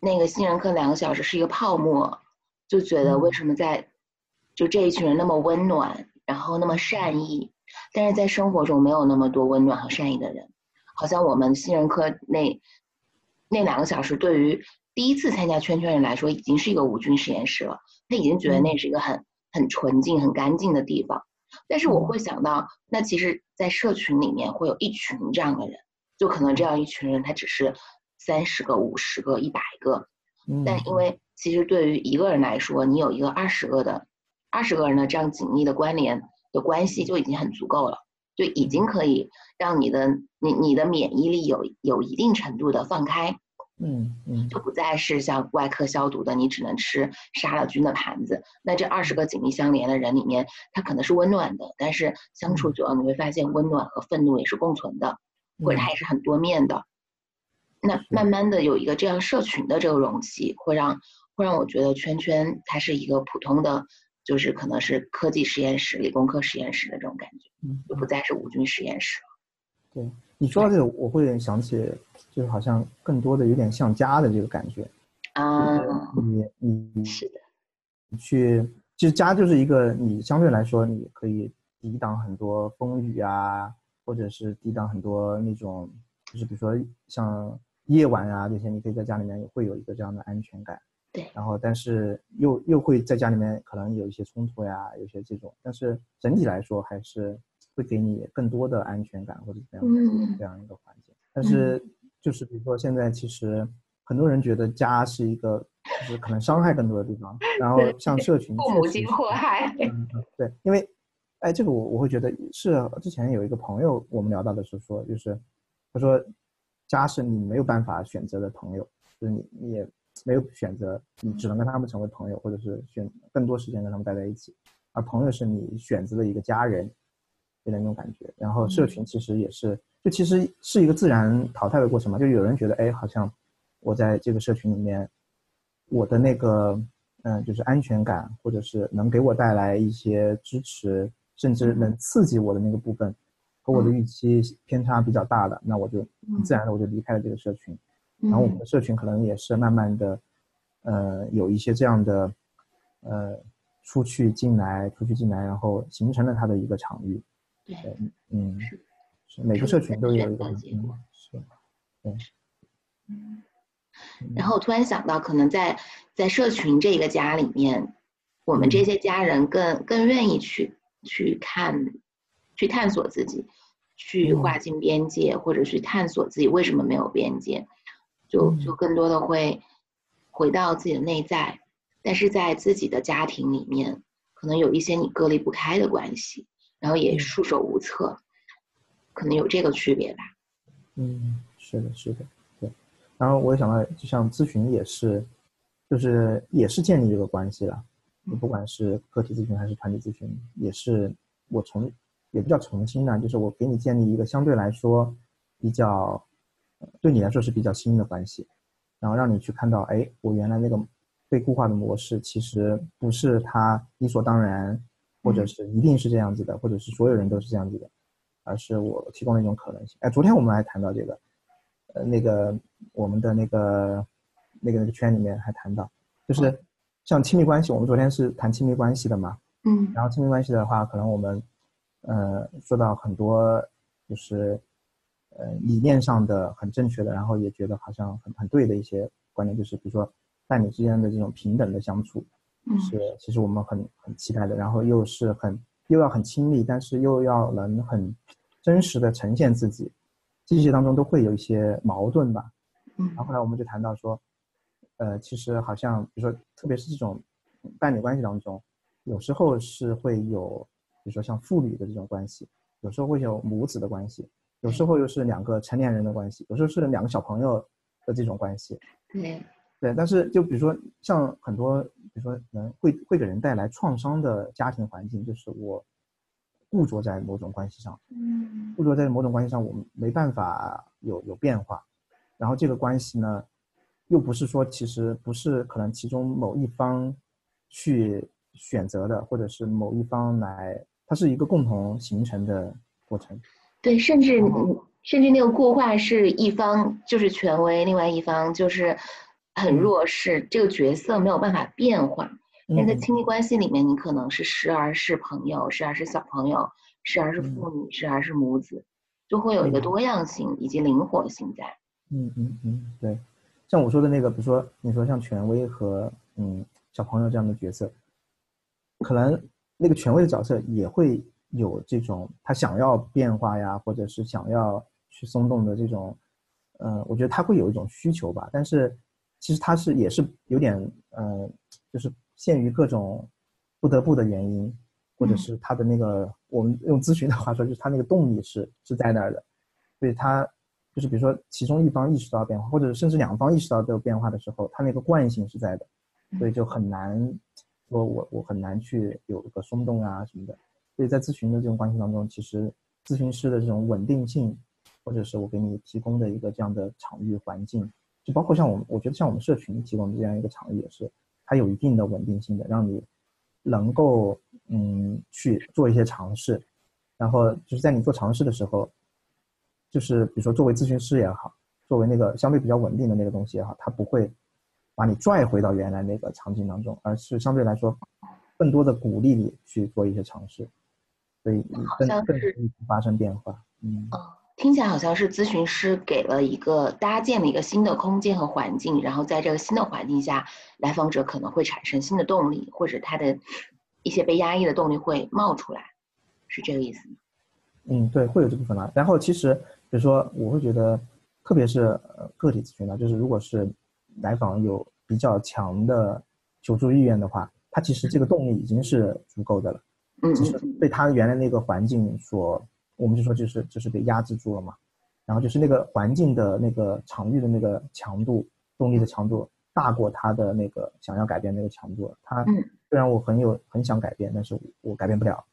[0.00, 2.18] 那个新人课两个小时是一个泡沫，
[2.66, 3.86] 就觉得为什么在
[4.56, 7.52] 就这一群人那么温暖，然后那么善意，
[7.92, 10.48] 但是在生活中没有那么多温暖和善意的人，
[10.96, 12.60] 好像我们新人课那
[13.50, 17.76] 那两个小时对于第一次参加圈圈人来说，已经是一个无菌实验室了，
[18.08, 19.22] 他已经觉得那是一个很。
[19.52, 21.24] 很纯净、很干净的地方，
[21.66, 25.74] 但是我会想到，那其实，在社群里面会有一群这样的人，
[26.16, 27.74] 就可能这样一群人，他只是
[28.16, 30.06] 三十个、五十个、一百个，
[30.64, 34.06] 但因为其实对于一个人来说，你有一个二十个的、
[34.52, 36.22] 二十个人的这样紧密的关联
[36.52, 37.98] 的关系，就已经很足够了，
[38.40, 39.28] 就已经可以
[39.58, 43.36] 让你的你你的免疫力有有一定程度的放开。
[43.82, 48.42] 嗯嗯，就不再是像外科消毒的，你只能吃杀了菌的盘子。
[48.62, 55.18] 那这二十个紧密相连的人里面，他可能是温暖的，但是相处久了，你会发现温暖和愤怒也是共存的，
[55.62, 56.82] 或者它也是很多面的。
[57.82, 60.98] 那慢慢的有一个这样社群的这个容器，会让
[61.34, 63.84] 会让我觉得圈圈它是一个普通的，
[64.24, 67.48] 就是可能是科技实验室、理工科实验室的这种感觉，
[67.88, 69.28] 就不再是无菌实验室了。
[69.92, 71.90] 对你说到这个，我会想起。
[72.30, 74.88] 就是好像更多的有点像家的这个感觉
[75.32, 75.80] 啊，
[76.22, 77.40] 你你是的，
[78.08, 78.64] 你去
[78.96, 81.50] 其实家就是一个你相对来说你可以
[81.80, 85.90] 抵挡很多风雨啊，或者是抵挡很多那种
[86.32, 90.80] 就是比如说像夜晚啊这些，你可以在家里面会有一个这样的安全感。
[91.12, 97.38] 对，然后但是又又会在家里面可能有一些冲突呀，有些这种，但是整体来说还是
[97.74, 101.82] 会给你更多的安全感或者怎么样的这样一个环境，但是。
[102.22, 103.66] 就是比如说，现在其实
[104.04, 105.58] 很多人觉得家是一个，
[106.06, 107.34] 就是可能伤害更多的地方。
[107.58, 109.74] 然后像社群，父母亲祸害。
[109.80, 110.06] 嗯，
[110.36, 110.86] 对，因为，
[111.38, 115.34] 哎，这个我我会觉得是之前有一个朋友我们聊到的时候说，就是
[115.94, 116.22] 他说，
[116.86, 118.86] 家是你没有办法选择的朋友，
[119.18, 119.88] 就是你你也
[120.24, 124.54] 没有选择，你只能跟他们成为朋友，或者是选更多时间跟他们待在一起。
[124.92, 126.90] 而朋友是你选择的一个家人，
[127.64, 128.32] 有点那种感觉。
[128.36, 129.78] 然后社群其实也是。
[130.02, 133.30] 就其实是一个自然淘汰的过程嘛，就有人觉得，哎，好像
[133.80, 135.06] 我在这个社群里面，
[135.90, 136.82] 我的那个，
[137.24, 143.14] 嗯，就是安全感，或者是能给我带来一些支持，甚至能刺激我的那个部分，
[143.60, 146.00] 和我的预期偏差比较大的，那我就
[146.42, 147.78] 自然的我就离开了这个社群。
[148.20, 150.20] 然后我们的社群可能也是慢慢的，
[150.82, 152.34] 呃，有一些这样的，
[153.00, 153.42] 呃，
[153.82, 157.22] 出去进来，出去进来，然后形成了它的一个场域。
[157.64, 157.76] 对，
[158.30, 158.58] 嗯。
[159.44, 160.44] 每个社群都有一个
[161.12, 161.40] 是，
[162.02, 162.12] 对，
[163.06, 163.40] 嗯。
[164.34, 165.78] 然后我突然想到，可能在
[166.14, 167.94] 在社群这个家里面，
[168.44, 171.94] 我们这些家人更更愿意去去看，
[172.56, 173.46] 去探索自己，
[173.94, 177.68] 去划清边界，或者去探索自己为什么没有边界，
[178.30, 179.60] 就就更多的会
[180.30, 181.60] 回到自己的内在。
[182.00, 184.02] 但是在自己的家庭里面，
[184.32, 186.46] 可能有一些你割离不开的关系，
[186.78, 188.18] 然后也束手无策。
[189.12, 190.22] 可能有这个区别吧。
[190.94, 192.24] 嗯，是的，是的，
[192.58, 192.70] 对。
[193.18, 195.22] 然后我也想到，就像咨询也是，
[195.90, 197.84] 就是也是建立这个关系了。
[198.40, 201.12] 不管是个体咨询还是团体咨询，也是
[201.48, 201.92] 我重，
[202.30, 205.14] 也不叫重新呢，就是我给你建立一个相对来说
[205.58, 206.22] 比较，
[207.00, 208.46] 对你来说是比较新的关系，
[208.98, 210.78] 然后让你去看到，哎，我原来那个
[211.28, 214.80] 被固化的模式，其实不是它理所当然，
[215.22, 217.90] 或者是一定是这样子的，或者是所有人都是这样子的。
[218.42, 219.96] 而是我提供了一种可能性。
[220.00, 221.20] 哎，昨天我们还谈到这个，
[221.94, 222.58] 呃，那个
[222.92, 224.04] 我们的那个
[224.60, 225.88] 那个那个圈里面还谈到，
[226.26, 226.58] 就是
[227.04, 231.40] 像亲密关系，我们昨天是谈亲密关系的嘛，嗯，然后亲密关系的话，可能我们
[232.00, 233.62] 呃说到很多
[234.08, 234.60] 就是
[235.36, 240.10] 呃理念上的很正确的，然后也觉得好像很很对的一些观点，就是比如说
[240.46, 242.24] 伴侣之间的这种平等的相处，
[242.78, 245.58] 是其实我们很很期待的，然后又是很。
[245.90, 248.14] 又要很亲密，但是又要能很
[248.62, 249.90] 真实的呈现自己，
[250.46, 252.48] 这些当中都会有一些矛盾吧。
[252.96, 254.16] 嗯，然后后来我们就谈到说，
[254.98, 257.20] 呃，其实好像比如说，特别是这种
[257.76, 258.62] 伴侣关系当中，
[259.02, 260.64] 有时候是会有，
[261.02, 262.46] 比如说像父女的这种关系，
[262.82, 264.28] 有时候会有母子的关系，
[264.60, 267.64] 有时候又是两个成年人的关系，有时候是两个小朋友
[268.06, 268.78] 的这种关系。
[269.12, 269.42] 对，
[269.80, 275.82] 对，但是就比如说像很多，比如说能会会给人带来创伤的家庭环境，就是我
[276.68, 281.82] 固着在某种关系上，嗯固着在某种关系上，我们没办法有有变化，
[282.36, 283.42] 然后这个关系呢，
[284.08, 287.14] 又不是说其实不是可能其中某一方
[287.70, 292.74] 去选择的，或者是某一方来，它是一个共同形成的
[293.06, 293.40] 过程。
[293.82, 298.96] 对，甚至哦甚至那个固化是一方就是权威，另外一方就是
[299.54, 299.78] 很嗯。
[299.78, 302.30] 弱势，这个角色没有办法变化。
[302.68, 303.00] 那在嗯。
[303.00, 306.68] 亲密关系里面，你可能是时而是朋友，时而是小朋友，
[307.02, 307.54] 时而是嗯。
[307.54, 308.84] 父女，时而是母子，
[309.28, 309.82] 就会有一个嗯。
[309.82, 311.64] 多样性以及灵活性在。
[312.10, 313.18] 嗯嗯嗯，对，
[313.68, 317.90] 像我说的那个，比如说你说像权威和嗯小朋友这样的角色，
[318.98, 319.40] 可能
[319.76, 326.16] 那个权威的角色也会有这种他想要变化呀，或者是想要去松动的这种，
[326.78, 328.48] 呃，我觉得他会有一种需求吧。
[328.52, 328.96] 但是
[329.38, 330.76] 其实他是也是有点
[331.10, 331.50] 呃，
[331.92, 333.28] 就是限于各种
[333.80, 334.72] 不得不的原因，
[335.16, 339.42] 或者嗯是他的那个我们用咨询的话说，就是他那个动力是是在那儿的，
[339.98, 340.46] 所以他
[340.94, 345.86] 就是比如说其中一方意识到变化，或者甚至两方意识到这个变化的时候，他那个惯性是在的，
[346.38, 347.18] 所以就很难
[347.88, 350.56] 说我我很难去有一个松动啊什么的。
[351.00, 352.70] 所以在咨询的这种关系当中，其实
[353.06, 354.54] 咨询师的这种稳定性，
[355.02, 357.90] 或者是我给你提供的一个这样的场域环境，
[358.22, 361.10] 就包括像我们，我觉得像我们社群提供的这样一个场域也是，
[361.46, 363.02] 它有一定的稳定性的，让你
[363.62, 364.38] 能够
[364.68, 366.62] 嗯去做一些尝试，
[367.16, 368.86] 然后就是在你做尝试的时候，
[369.90, 371.50] 就是比如说作为咨询师也好，
[371.88, 374.30] 作为那个相对比较稳定的那个东西也好，它不会
[374.94, 377.98] 把你拽回到原来那个场景当中，而是相对来说
[378.58, 380.68] 更多的鼓励你去做一些尝试，
[381.42, 383.62] 所以你更像是更容易发生变化。
[383.82, 384.08] 嗯
[384.56, 393.38] 听起来好像是咨询师给了一个搭建了一个新的空间和环境，然后在这个新的环境下，来访者可能会产生新的动力，或者他的
[394.02, 395.80] 一些被压抑的动力会冒出来，
[396.46, 397.14] 是这个意思吗？
[397.84, 398.92] 嗯，对，会有这部分啦。
[398.94, 399.54] 然后其实
[399.88, 401.00] 比如说，我会觉得，
[401.42, 403.66] 特别是呃个体咨询呢，就是如果是
[404.20, 406.22] 来访有比较强的
[406.60, 409.80] 求助意愿的话，他其实这个动力已经是足够的了。
[410.22, 412.66] 嗯只是被他原来那个环境所，
[412.96, 414.74] 我们就说就是就是被压制住了嘛。
[415.26, 418.46] 然后就是那个环境的那个场域的那个强度，
[418.76, 422.12] 动力的强度大过他的那个想要改变那个强度。
[422.22, 425.44] 他嗯虽然我很有很想改变，但是我改变不了。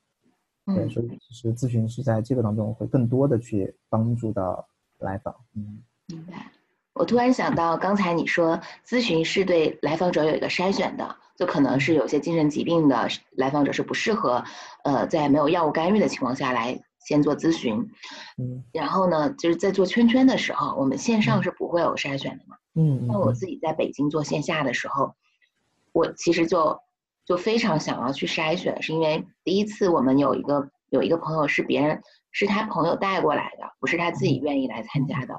[0.66, 4.68] 对，嗯所以其实咨询是在这个当中会更多的去帮助到
[5.00, 5.36] 来访。
[5.54, 6.52] 嗯明白。
[6.98, 14.44] 我突然想到，刚才你说咨询是对来访者有一个筛选的，就可能是有些精神疾病的来访者是不适合，
[14.84, 17.76] 呃，在没有药物干预的情况下来先做咨询。
[18.38, 22.56] 嗯然后呢，就是在做圈圈的时候，我们线上嗯是不会有筛选的嘛。
[22.76, 25.14] 嗯那我自己在北京做线下的时候，
[25.92, 26.80] 我其实就
[27.26, 35.36] 就非常想要去筛选，是因为第一次我们有一个有一个朋友是别人是他朋友带过来的，不是他自己愿意来参加的。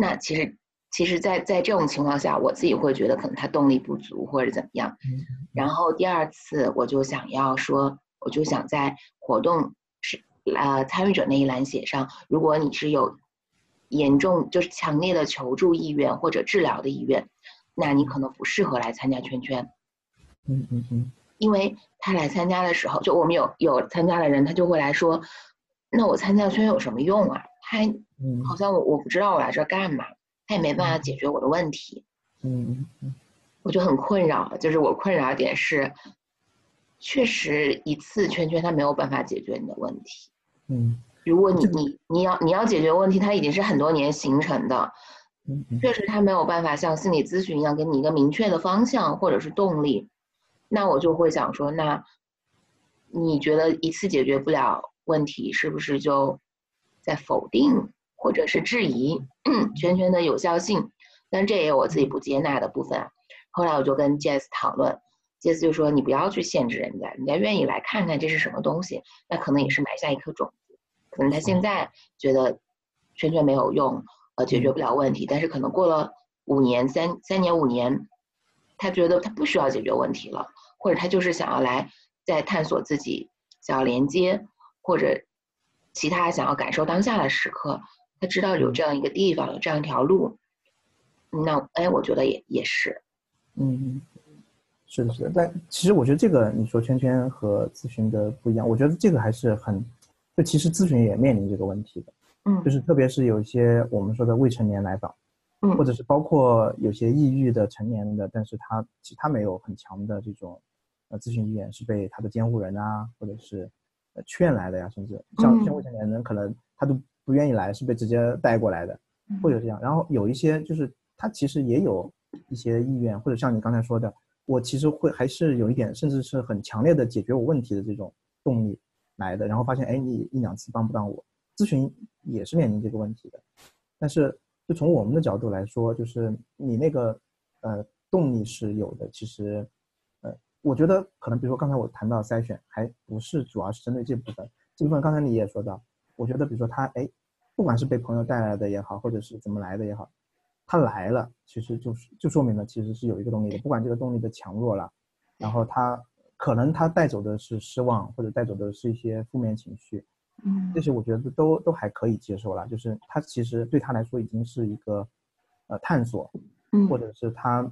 [0.00, 0.56] 那其实
[0.92, 4.96] 其实在，在这种情况下，我自己会觉得可能他动力不足或者怎么样。
[5.04, 10.22] 嗯然后第二次我就想要说，我就想在活动是
[10.56, 13.18] 呃参与者那一栏写上，如果你是有
[13.88, 17.28] 严重就是强烈的求助意愿或者治疗的意愿，
[17.74, 19.68] 那你可能不适合来参加圈圈，
[20.46, 25.20] 嗯嗯嗯因为他来参加的时候，就我们有有参加的人，他就会来说，
[25.90, 27.42] 那我参加圈有什么用啊？
[27.70, 27.84] 他
[28.22, 30.04] 嗯好像我我不知道我来这儿干嘛，
[30.46, 32.02] 他也没办法解决我的问题。
[32.42, 33.14] 嗯嗯
[33.62, 35.92] 我就很困扰，就是我困扰点是，
[36.98, 40.30] 确实一次圈圈他没有办法解决你的问题。
[40.68, 44.90] 嗯如果你你你要你要解决问题，它已经是很多年形成的，
[45.46, 50.08] 嗯嗯确实他没有办法像心理咨询一样给你一个明确的方向或者是动力。
[50.68, 52.02] 那我就会想说，那
[53.10, 56.38] 你觉得一次解决不了问题，是不是就
[57.08, 59.18] 在否定或者是质疑
[59.74, 60.92] 圈圈的有效性？
[61.30, 63.08] 但这也有我自己不接纳的部分啊。
[63.50, 64.98] 后来我就跟 Jess 讨论
[65.40, 70.78] ，Jess 就说你不要去限制人家，人家愿意来看看这是什么东西，那可能也是埋下一颗种子。
[71.10, 72.58] 可能他现在觉得
[73.14, 74.04] 圈圈没有用，
[74.36, 76.12] 呃，解决不了问题，但是可能过了
[76.44, 78.06] 五年、三三年、五年，
[78.76, 80.46] 他觉得他不需要解决问题了，
[80.78, 81.90] 或者他就是想要来
[82.26, 83.30] 再探索自己，
[83.62, 84.46] 想要连接，
[84.82, 85.22] 或者
[85.98, 87.80] 其他想要感受当下的时刻，
[88.20, 90.38] 他知道有这样一个地方，有这样一条路，
[91.44, 93.02] 那哎，我觉得也也是，
[93.56, 94.02] 嗯嗯，
[94.86, 95.32] 是的，是的。
[95.34, 99.84] 但其实我觉得这个你说圈圈和咨询的不一样，我觉得这个还是很，
[100.36, 102.12] 就其实咨询也面临这个问题的。
[102.44, 105.12] 嗯，就是特别是有一些我们说的未成年来访，
[105.62, 110.62] 嗯，或者是包括有些抑郁的成年的，但是他其他没有很强的这种
[111.08, 113.68] 呃咨询意愿，是被他的监护人啊，或者是呃
[114.26, 118.98] 劝来的呀，甚至像像未成年人可能他都不愿意来，是被直接带过来的，
[119.42, 119.80] 会有这样。
[119.80, 122.10] 然后有一些就是他其实也有
[122.48, 124.12] 一些意愿，或者像你刚才说的，
[124.46, 128.12] 我其实会还是有一点，甚至是很强烈的解决我问题的这种
[128.42, 128.78] 动力
[129.16, 129.46] 来的。
[129.46, 131.24] 然后发现，哎，你一两次帮不到我，
[131.56, 131.92] 咨询
[132.22, 133.40] 也是面临这个问题的。
[133.98, 137.20] 但是就从我们的角度来说，就是你那个
[137.60, 139.08] 呃动力是有的。
[139.10, 139.66] 其实，呃，
[140.68, 144.46] 我觉得可能比如说刚才我谈到筛选，还不是主要是针对这部分。
[144.76, 145.82] 这部分刚才你也说到，
[146.14, 147.08] 我觉得比如说他哎，
[147.56, 150.10] 不管是被朋友带来的也好，或者是怎么来的也好。
[150.66, 154.92] 他来了，其实就是就说明了其实是有一个动力的，不管这个动力的强弱了，
[155.38, 155.98] 然后他
[156.36, 160.04] 可能他带走的是失望，或者带走的是一些负面情绪，
[160.44, 162.66] 嗯，这些我觉得都都还可以接受了。
[162.68, 165.08] 就是他其实对他来说已经是一个
[165.68, 166.30] 呃探索，
[166.72, 167.62] 嗯，或者是他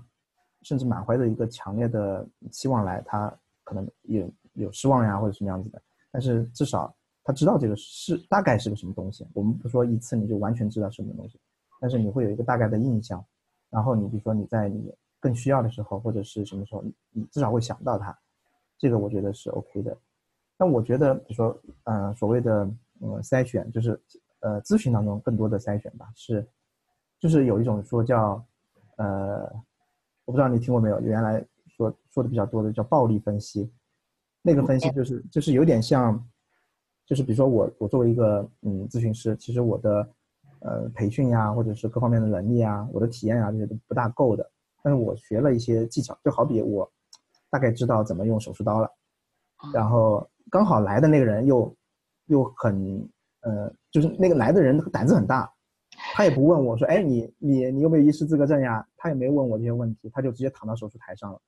[0.66, 6.92] 甚至满怀着一个强烈的期望来，他可能也有失望呀或者什么样子的，但是至少
[7.22, 9.24] 他知道这个是大概是个什么东西。
[9.32, 11.38] 我们不说一次你就完全知道什么东西。
[11.80, 13.24] 但是你会有一个大概的印象，
[13.70, 18.18] 然后你比如说你在你更需要的时候或者是什么时候，你至少会想到它，
[18.76, 19.96] 这个我觉得是 OK 的。
[20.56, 22.64] 但我觉得比如说，嗯，所谓的
[23.00, 24.00] 嗯筛选，就是
[24.40, 26.44] 呃咨询当中更多的筛选吧，是
[27.20, 28.42] 就是有一种说叫
[28.96, 29.52] 呃，
[30.27, 33.72] 我不知道你听过没有，原来说说的比较多的叫暴力分析，
[34.43, 36.22] 那个分析就是就是有点像，
[37.07, 40.07] 就是比如说我我作为一个嗯咨询师，其实我的。
[40.61, 44.51] 呃，培训呀，或者是各方面的能力啊，我的体验啊，这些都不大够的。
[44.83, 46.91] 但是我学了一些技巧，就好比我
[47.51, 48.91] 大概知道怎么用手术刀了，
[49.72, 51.77] 然后刚好来的那个人又
[52.24, 53.07] 又很
[53.43, 55.49] 呃，就是那个来的人胆子很大，
[56.16, 58.82] 他也不问我说，哎，你你你有没有医师资格证呀？
[58.96, 61.38] 他也没问我这些问题，他就直接躺到手术台上了。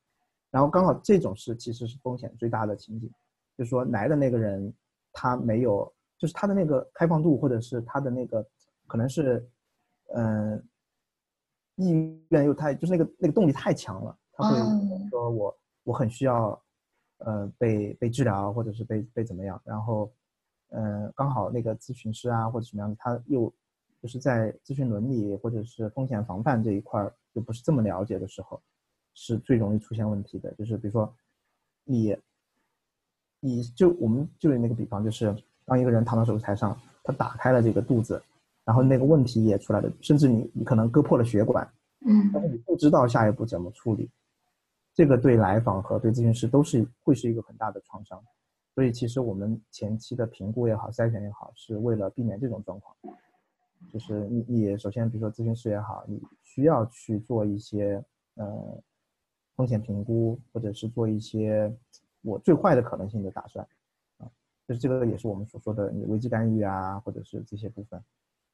[0.51, 3.11] 然后刚好这种事其实是风险最大的情景，
[3.57, 4.71] 就是说来的那个人
[5.11, 8.47] 他没有，就是他的那个开放度或者是他的那个。
[8.87, 9.47] 可能是，
[10.15, 10.63] 嗯，
[11.77, 16.63] 意愿又太，就是那个那个动力太强了，他会说我我很需要，
[17.19, 20.11] 呃，被被治疗或者是被被怎么样，然后，
[20.73, 23.51] 嗯，刚好那个咨询师啊或者什么样的，他又
[24.03, 28.61] 就是在咨询伦理或者是风险防范这一块儿就不是这么了解的时候，
[29.15, 30.53] 是最容易出现问题的。
[30.55, 31.13] 就是比如说，
[31.85, 32.17] 你，
[33.41, 35.35] 你就我们就那个比方，就是
[35.65, 38.23] 当一个人躺到手术台上，他打开了这个肚子。
[38.65, 41.67] 然后那个问题也出来了，甚至你你可能割破了血管，
[42.07, 44.11] 嗯，但是你不知道下一步怎么处理，
[44.93, 48.23] 这个对来访和对咨询师都是会是一个很大的创伤，
[48.75, 52.95] 所以其实我们前期的评估也好，筛选也好，是为了避免这种状况，
[53.93, 58.03] 就是你你首先比如说咨询师也好，你需要去做一些
[58.35, 58.83] 呃
[59.55, 61.73] 风险评估，或者是做一些
[62.23, 63.67] 我最坏的可能性的打算，
[64.19, 64.29] 啊，
[64.67, 68.03] 就是这个也是我们所说的你危机干预啊，或者是这些部分。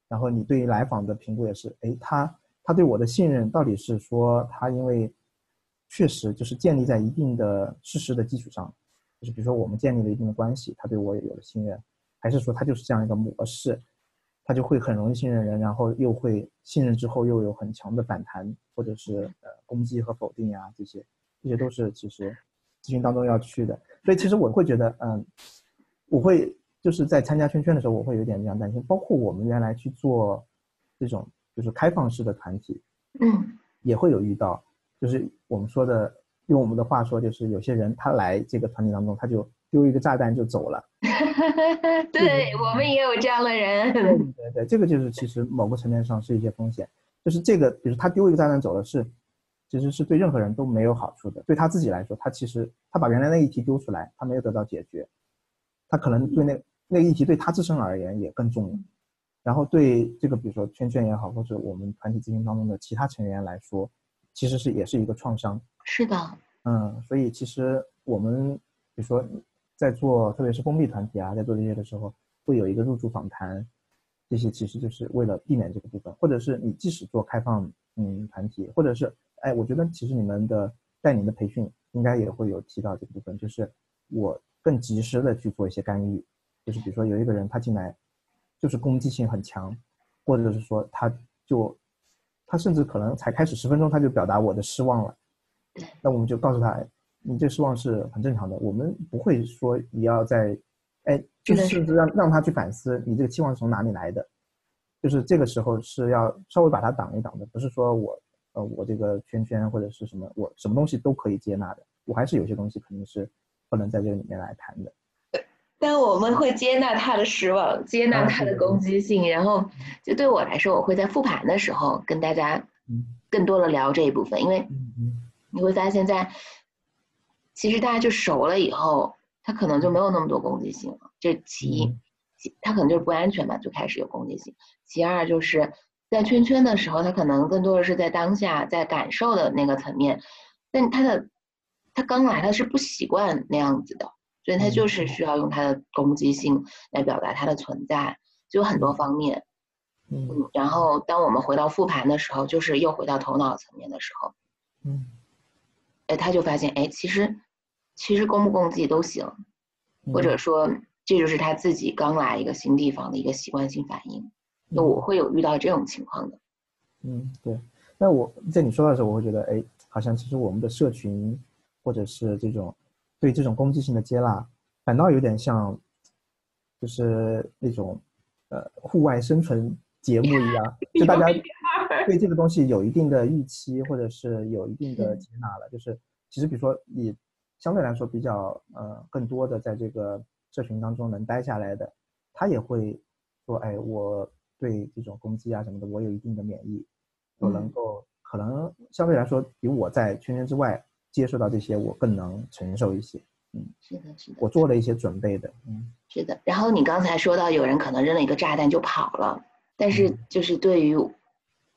[0.08, 5.12] 然后你对于来访的评估也是，哎，他他对我的信任到底是说他因为
[5.88, 8.72] 确实就是建立在一定的事实的基础上，
[9.20, 11.82] 就是比如说我们建立了一定的关系，他对我也有了信任，
[12.18, 13.82] 还是说他就是这样一个模式，
[14.44, 21.04] 他就会很容易信任人，然后又会信任之后又有很强的反弹或者是呃攻击和否定呀这些，
[21.42, 22.30] 这些都是其实
[22.82, 25.26] 咨询当中要去的，所以其实我会觉得，嗯，
[26.08, 26.54] 我会。
[26.84, 28.82] 就是在参加圈圈的时候，我会有点这样担心。
[28.82, 30.46] 包括我们原来去做
[30.98, 31.26] 这种
[31.56, 32.78] 就是开放式的团体，
[33.20, 34.62] 嗯，也会有遇到，
[35.00, 36.14] 就是我们说的，
[36.48, 40.80] 用我们的话说，就是有些人他来这个团体当中，他就丢一个炸弹就走了。
[42.12, 43.92] 对我们也有这样的人。
[43.92, 46.88] 对对对，这个就是其实某个层面上是一些风险。
[47.24, 49.04] 就是这个，比如他丢一个炸弹走了，是
[49.68, 51.42] 其实是对任何人都没有好处的。
[51.42, 55.04] 对他自己来说，他其实他把原来那一题丢出来，他没有得到解决，
[55.88, 56.62] 他可能对那。
[56.86, 58.78] 那个议题对他自身而言也更重要，
[59.42, 63.90] 然后对这个比如说圈圈也好，或者我们团体咨询当中的其他成员来说，
[64.34, 65.58] 其实是也是一个创伤。
[65.82, 66.14] 是的，
[66.64, 68.54] 嗯，所以其实我们
[68.94, 69.24] 比如说
[69.76, 72.14] 在做，特别是封闭团体啊，在做这些的时候，
[72.44, 73.66] 会有一个入驻访谈，
[74.28, 79.12] 这些其实就是为了避免这个部分，或者是你即使做开放嗯团体，或者是
[79.42, 80.72] 哎，我觉得其实你们的
[81.02, 83.70] 带领的培训应该也会有提到这部分，就是
[84.08, 86.24] 我更及时的去做一些干预。
[86.64, 87.94] 就是比如说有一个人他进来，
[88.58, 89.76] 就是攻击性很强，
[90.24, 91.12] 或者是说他
[91.44, 91.76] 就
[92.46, 95.16] 他甚至可能才开始十分钟他就表达我的失望了，
[96.00, 96.82] 那我们就告诉他，
[97.26, 98.54] 你这失望是很正常的。
[98.58, 100.56] 我们不会说你要在，
[101.04, 104.24] 哎，就是让让他去反思你这个期望是从哪里来的，
[105.02, 108.22] 就是这个时候是要稍微把它挡一挡的，不是说我
[108.52, 113.28] 呃我这个圈圈或者是什么我什么东西都可以接纳的，我还是有些东西肯定是
[113.68, 114.92] 不能在这个里面来谈的。
[115.76, 119.62] 但我们会接纳他的失望，接纳他的攻击性，然后
[120.02, 122.62] 就对我来说，我会在复盘的时候跟大家
[123.28, 124.66] 更多的聊这一部分，因为
[125.50, 126.26] 你会发现在
[127.54, 130.98] 其实大家就熟了以后，他可能就没有那么多攻击性了。
[131.18, 131.96] 这其一，
[132.60, 134.54] 他可能就是不安全吧，就开始有攻击性。
[134.84, 135.72] 其二就是
[136.10, 140.20] 在圈圈的时候，他可能更多的是在当下在感受的那个层面，
[140.70, 141.28] 但他的
[141.94, 144.12] 他刚来他是不习惯那样子的。
[144.44, 148.18] 所以他就是需要用他的攻击性来表达他的存在，
[148.50, 149.42] 就有很多方面，
[150.10, 154.34] 嗯，然后当我们回到复盘的时候，就是又回到头脑层面的时候，
[154.84, 155.06] 嗯，
[156.08, 157.34] 哎，他就发现，哎，其实
[157.94, 159.26] 其实攻不攻击都行，
[160.12, 160.70] 或者说
[161.04, 164.30] 这就是他自己刚来一个新地方的一个习惯性反应，
[164.68, 166.38] 那我会有遇到这种情况的，
[167.02, 167.58] 嗯，对，
[167.98, 171.38] 那我在你说的时候，我会觉得，哎，好像其实我们的社群
[171.82, 172.74] 或者是这种。
[173.20, 174.46] 对这种攻击性的接纳，
[174.84, 175.80] 反倒有点像，
[176.78, 177.98] 就是那种，
[178.50, 181.26] 呃，户外生存节目一样， 就大家
[182.04, 185.66] 对这个东西有一定的预期，或者是有一定的接纳了。
[185.72, 187.16] 就是其实，比如说你
[187.64, 191.90] 相对来说比较呃更多的在这个社群当中能待下来的，
[192.34, 193.00] 他也会
[193.46, 196.84] 说，哎，我对这种攻击啊什么的，我有一定的免疫，
[197.38, 200.84] 我能够可能相对来说比我在圈圈之外。
[201.10, 203.22] 接受到这些，我更能承受一些。
[203.52, 205.48] 嗯，是的，是的，我做了一些准备的。
[205.64, 206.36] 嗯，是的。
[206.42, 209.40] 然后你刚才说到，有人可能扔了一个炸弹就跑了，
[209.76, 210.96] 但是就是对于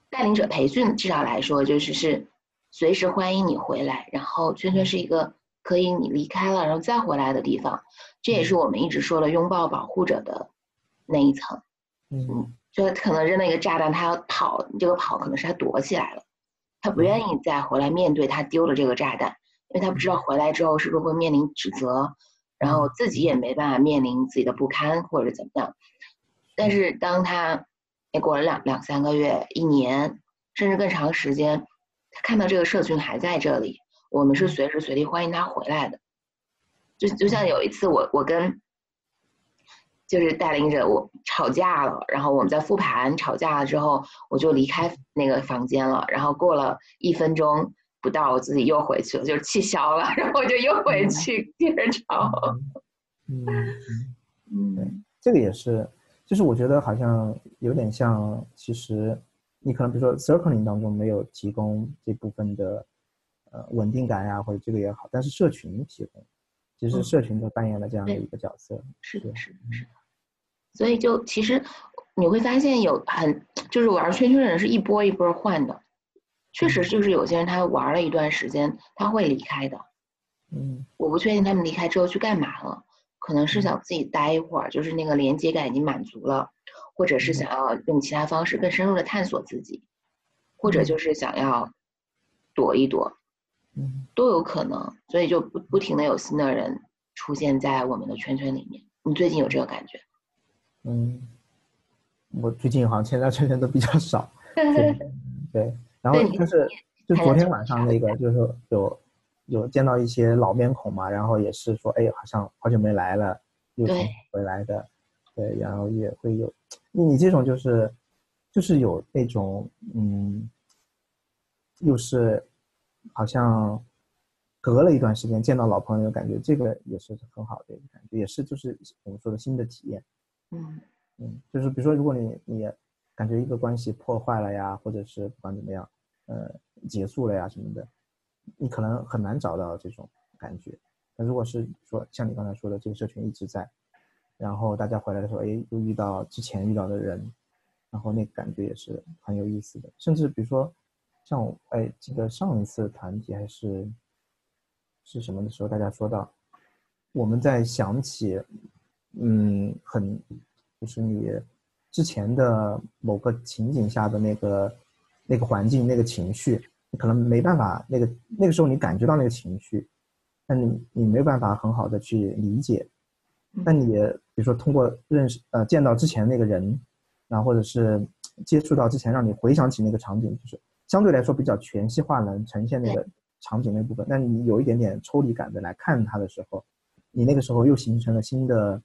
[0.09, 2.25] 带领者培训，至少来说，就是是
[2.71, 4.09] 随时欢迎你回来。
[4.11, 5.31] 然后圈圈是一个
[5.68, 7.84] 可以你离开了然后再回来的地方，
[8.22, 10.49] 这也是我们一直说的拥抱保护者的
[11.05, 11.61] 那一层。
[12.09, 16.24] 嗯，就可能扔了一个炸弹，他要跑，你这个跑可能是他躲起来了。
[16.80, 19.36] 他不愿意再回来面对他丢了这个炸弹，
[19.68, 22.15] 因为他不知道回来之后是不是会面临指责，
[22.57, 25.76] 然后自己也没办法面临自己的不堪或者怎么样。
[26.55, 27.65] 但是当他
[28.13, 30.22] 也过了两两三个月、一年，
[30.53, 31.68] 甚至更长时间，
[32.09, 35.99] 他看到这个社群还在这里，我们是随时随地欢迎他回来的。
[36.97, 38.62] 就就像有一次我我跟。
[40.10, 46.05] 就是带领着我吵架了，然后我们在复盘吵架了之后，我就离开那个房间了。
[46.08, 52.32] 然后过了一分钟不到，我自己又回去了，就是气消了，然后我就又回去接着吵。
[53.28, 53.45] 嗯
[54.49, 54.88] 嗯，对，
[55.20, 55.86] 这个也是，
[56.26, 59.22] 就是我觉得好像有点像，其实
[59.60, 62.86] 你可能比如说 circling 当中没有提供这部分的
[63.52, 66.26] 呃稳定感呀，或者这个也好，但是社群提供，
[66.78, 68.84] 其实社群就扮演了这样的一个角色。
[69.02, 69.89] 是的，是的，是的。
[70.74, 71.64] 所以就其实
[72.16, 75.82] 你会发现有很就是玩圈圈的人是一波一波换的，
[76.54, 79.80] 确实就是有些人他玩了一段时间他会离开的，
[80.52, 82.84] 嗯，我不确定他们离开之后去干嘛了，
[83.18, 86.48] 可能是想自己待一会儿，就是那个连接感已经满足了，
[86.93, 89.84] 或者是想要用其他方式更深入的探索自己，
[90.58, 91.72] 或者就是想要
[92.54, 93.18] 躲一躲，
[93.78, 96.78] 嗯，都有可能，所以就不不停的有新的人
[97.13, 99.99] 出现在我们的圈圈里面，你最近有这个感觉？
[100.84, 101.21] 嗯，
[102.41, 104.30] 我最近好像参加圈圈都比较少，
[105.53, 106.67] 对，然后就是
[107.07, 108.99] 就昨天晚上那个就是有
[109.45, 113.39] 有见到一些老面孔嘛，然后也是说哎好像好久没来了，
[113.75, 113.86] 又
[114.32, 114.88] 回来的，
[115.36, 116.51] 对，然后也会有
[116.91, 117.93] 你这种就是
[118.51, 120.49] 就是有那种嗯，
[121.80, 122.43] 又是
[123.14, 123.84] 好像
[124.62, 130.03] 隔了一段时间见到老朋友，感觉这个也是很好的一个感觉，也是就是我们说的新的体验。
[130.51, 130.82] 嗯
[131.18, 132.72] 嗯，就是比如说，如果你你
[133.16, 135.89] 感觉一个关系破坏了呀，或者是不管怎么样，
[136.28, 136.53] 呃，
[136.88, 137.88] 结束了呀什么的，
[138.58, 140.78] 你可能很难找到这种感觉。
[141.16, 143.68] 那如果是说像你刚才说的，这个社群一直在，
[144.38, 147.34] 然后大家回来的时候，哎，又遇到之前遇到的人，
[147.89, 149.89] 然后那感觉也是很有意思的。
[149.97, 150.72] 甚至比如说，
[151.28, 153.86] 像我哎，记得上一次团体还是
[155.03, 156.32] 是什么的时候，大家说到
[157.11, 158.41] 我们在想起。
[159.19, 160.21] 嗯，很，
[160.80, 161.28] 就是你
[161.89, 164.78] 之前的某个情景下的那个
[165.25, 168.07] 那个环境、那个情绪，你可能没办法，那个
[168.38, 169.89] 那个时候你感觉到那个情绪，
[170.45, 172.88] 但你你没有办法很好的去理解。
[173.51, 173.95] 那你
[174.36, 176.80] 比如说通过认识呃见到之前那个人，
[177.28, 177.99] 然后或者是
[178.45, 183.05] 接触到之前让你回想起那个场景，就是相对来说比较全息化能呈现那个
[183.41, 186.63] 场景那部分，但你有一点点抽离感的来看它的时候，
[187.11, 188.81] 你那个时候又形成了新的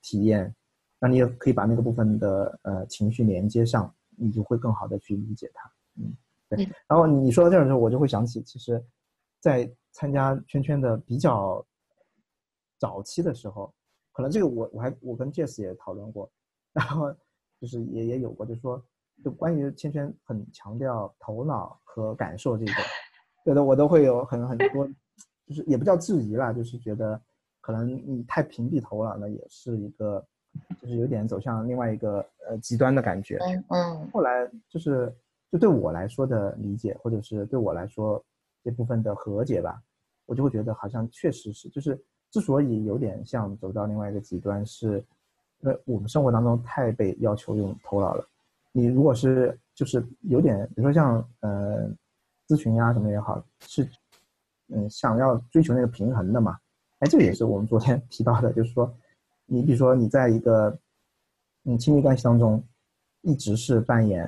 [0.00, 0.54] 体验，
[0.98, 5.70] 那你也可以把那个部分的呃情绪连接上，你就会更好的去理解它。
[6.00, 6.16] 嗯，
[6.48, 6.64] 对。
[6.88, 8.82] 然后你说到这儿的时候，我就会想起，其实，
[9.38, 11.64] 在参加圈圈的比较
[12.78, 13.72] 早期的时候，
[14.12, 16.30] 可能这个我我还我跟 Jess 也讨论过，
[16.72, 17.14] 然后
[17.60, 18.82] 就是也也有过，就是说。
[19.22, 22.72] 就关于圈圈很强调头脑和感受这个，
[23.44, 24.86] 觉得我都会有很很多，
[25.46, 27.20] 就是也不叫质疑啦，就是觉得
[27.60, 30.24] 可能你太屏蔽头脑了，也是一个，
[30.80, 33.38] 就是有点走向另外一个呃极端的感觉。
[33.38, 34.10] 嗯嗯。
[34.10, 35.14] 后来就是
[35.50, 38.22] 就对我来说的理解，或者是对我来说
[38.62, 39.82] 这部分的和解吧，
[40.26, 42.00] 我就会觉得好像确实是，就是
[42.30, 45.04] 之所以有点像走到另外一个极端，是
[45.60, 48.26] 因为我们生活当中太被要求用头脑了。
[48.72, 51.88] 你如果是就是有点，比如说像呃
[52.48, 53.86] 咨询呀什么也好，是
[54.68, 56.58] 嗯想要追求那个平衡的嘛？
[57.00, 58.90] 哎，这个也是我们昨天 提到的，就是说，
[59.44, 60.74] 你比如说你在一个
[61.64, 62.62] 嗯亲密关系当中，
[63.20, 64.24] 一直是扮演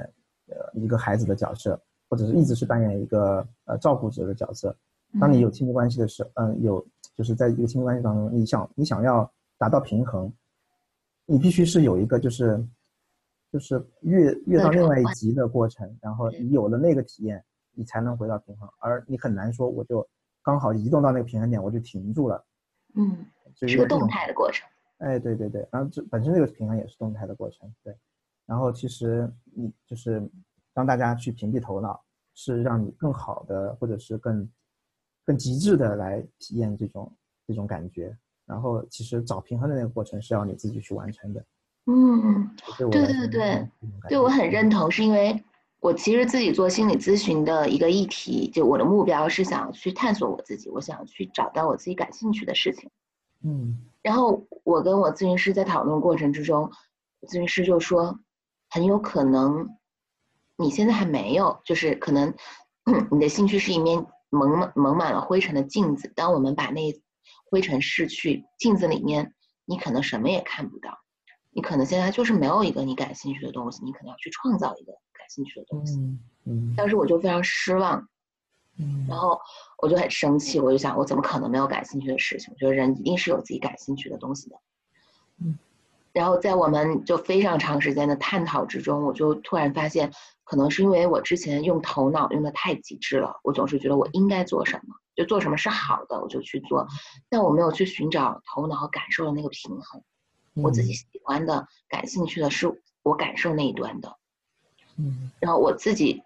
[0.49, 1.81] 呃一个孩子的角色，
[2.11, 4.77] 或者是一直是扮演一个呃照顾者的角色。
[5.19, 10.31] 当你有亲密关系的时候，嗯，有就是在一个亲密关系当中，你想你想要达到平衡，
[11.25, 12.63] 你必须是有一个就是。
[13.55, 17.41] 就是越越到另外一级的过程，然后你有了那个体验，
[17.71, 18.69] 你才能回到平衡。
[18.81, 20.05] 而你很难说，我就
[20.43, 22.45] 刚好移动到那个平衡点，我就停住了。
[22.97, 23.25] 嗯，
[23.55, 24.69] 是个动态的过程。
[24.99, 27.73] 哎，对对对，然后这本身这个平衡也是动态的过程。
[27.85, 27.97] 对，
[28.45, 30.29] 然后其实你就是
[30.75, 34.51] 让大家去屏蔽头脑，是让你更好的或者是更
[35.25, 38.19] 更极致的来体验这种这种感觉。
[38.47, 41.45] 然后其实找平衡的那个过程是要你自己去完成的。
[41.87, 42.51] 嗯，
[42.91, 43.69] 对对对，
[44.09, 45.45] 对我很认同，是因为
[45.81, 52.91] 我其实自己做心理咨询的一个议题，就我的目标是想去探索我自己，我想去找到我自己感兴趣的事情。
[53.43, 56.71] 嗯，然后我跟我咨询师在讨论过程之中，
[57.29, 58.19] 咨询师就说，
[58.71, 59.69] 很有可能
[60.57, 62.33] 你现在还没有，就是可能
[63.13, 66.81] 你的兴趣是一面蒙蒙满了灰尘的镜子，当我们把那
[67.51, 69.35] 灰尘拭去，镜子里面
[69.67, 71.04] 你可能什么也看不到。
[71.55, 75.97] 你可能现在就是没有一个你感兴趣的东西，你可能要去创造一个感兴趣的东西。
[75.99, 76.75] 嗯嗯。
[76.77, 78.09] 当时我就非常失望，
[78.77, 79.39] 嗯，然后
[79.79, 82.53] 我就很生气，我就想，我怎么可能没有感兴趣的事情？
[82.53, 84.57] 我觉得人一定是有自己感兴趣的东西的。
[85.39, 85.59] 嗯。
[86.13, 90.13] 然后在我们就非常长时间的探讨之中，我就突然发现，
[90.45, 96.87] 可能是因为我之前用头脑用的太极致了，我总是觉得我应该做什么，就做什么是好的，我就去做，
[97.29, 100.03] 但我没有去寻找头脑和感受的那个平衡。
[100.55, 104.17] 我自己喜欢的、感兴趣的是我感受那一端的，
[104.97, 106.23] 嗯，然后我自己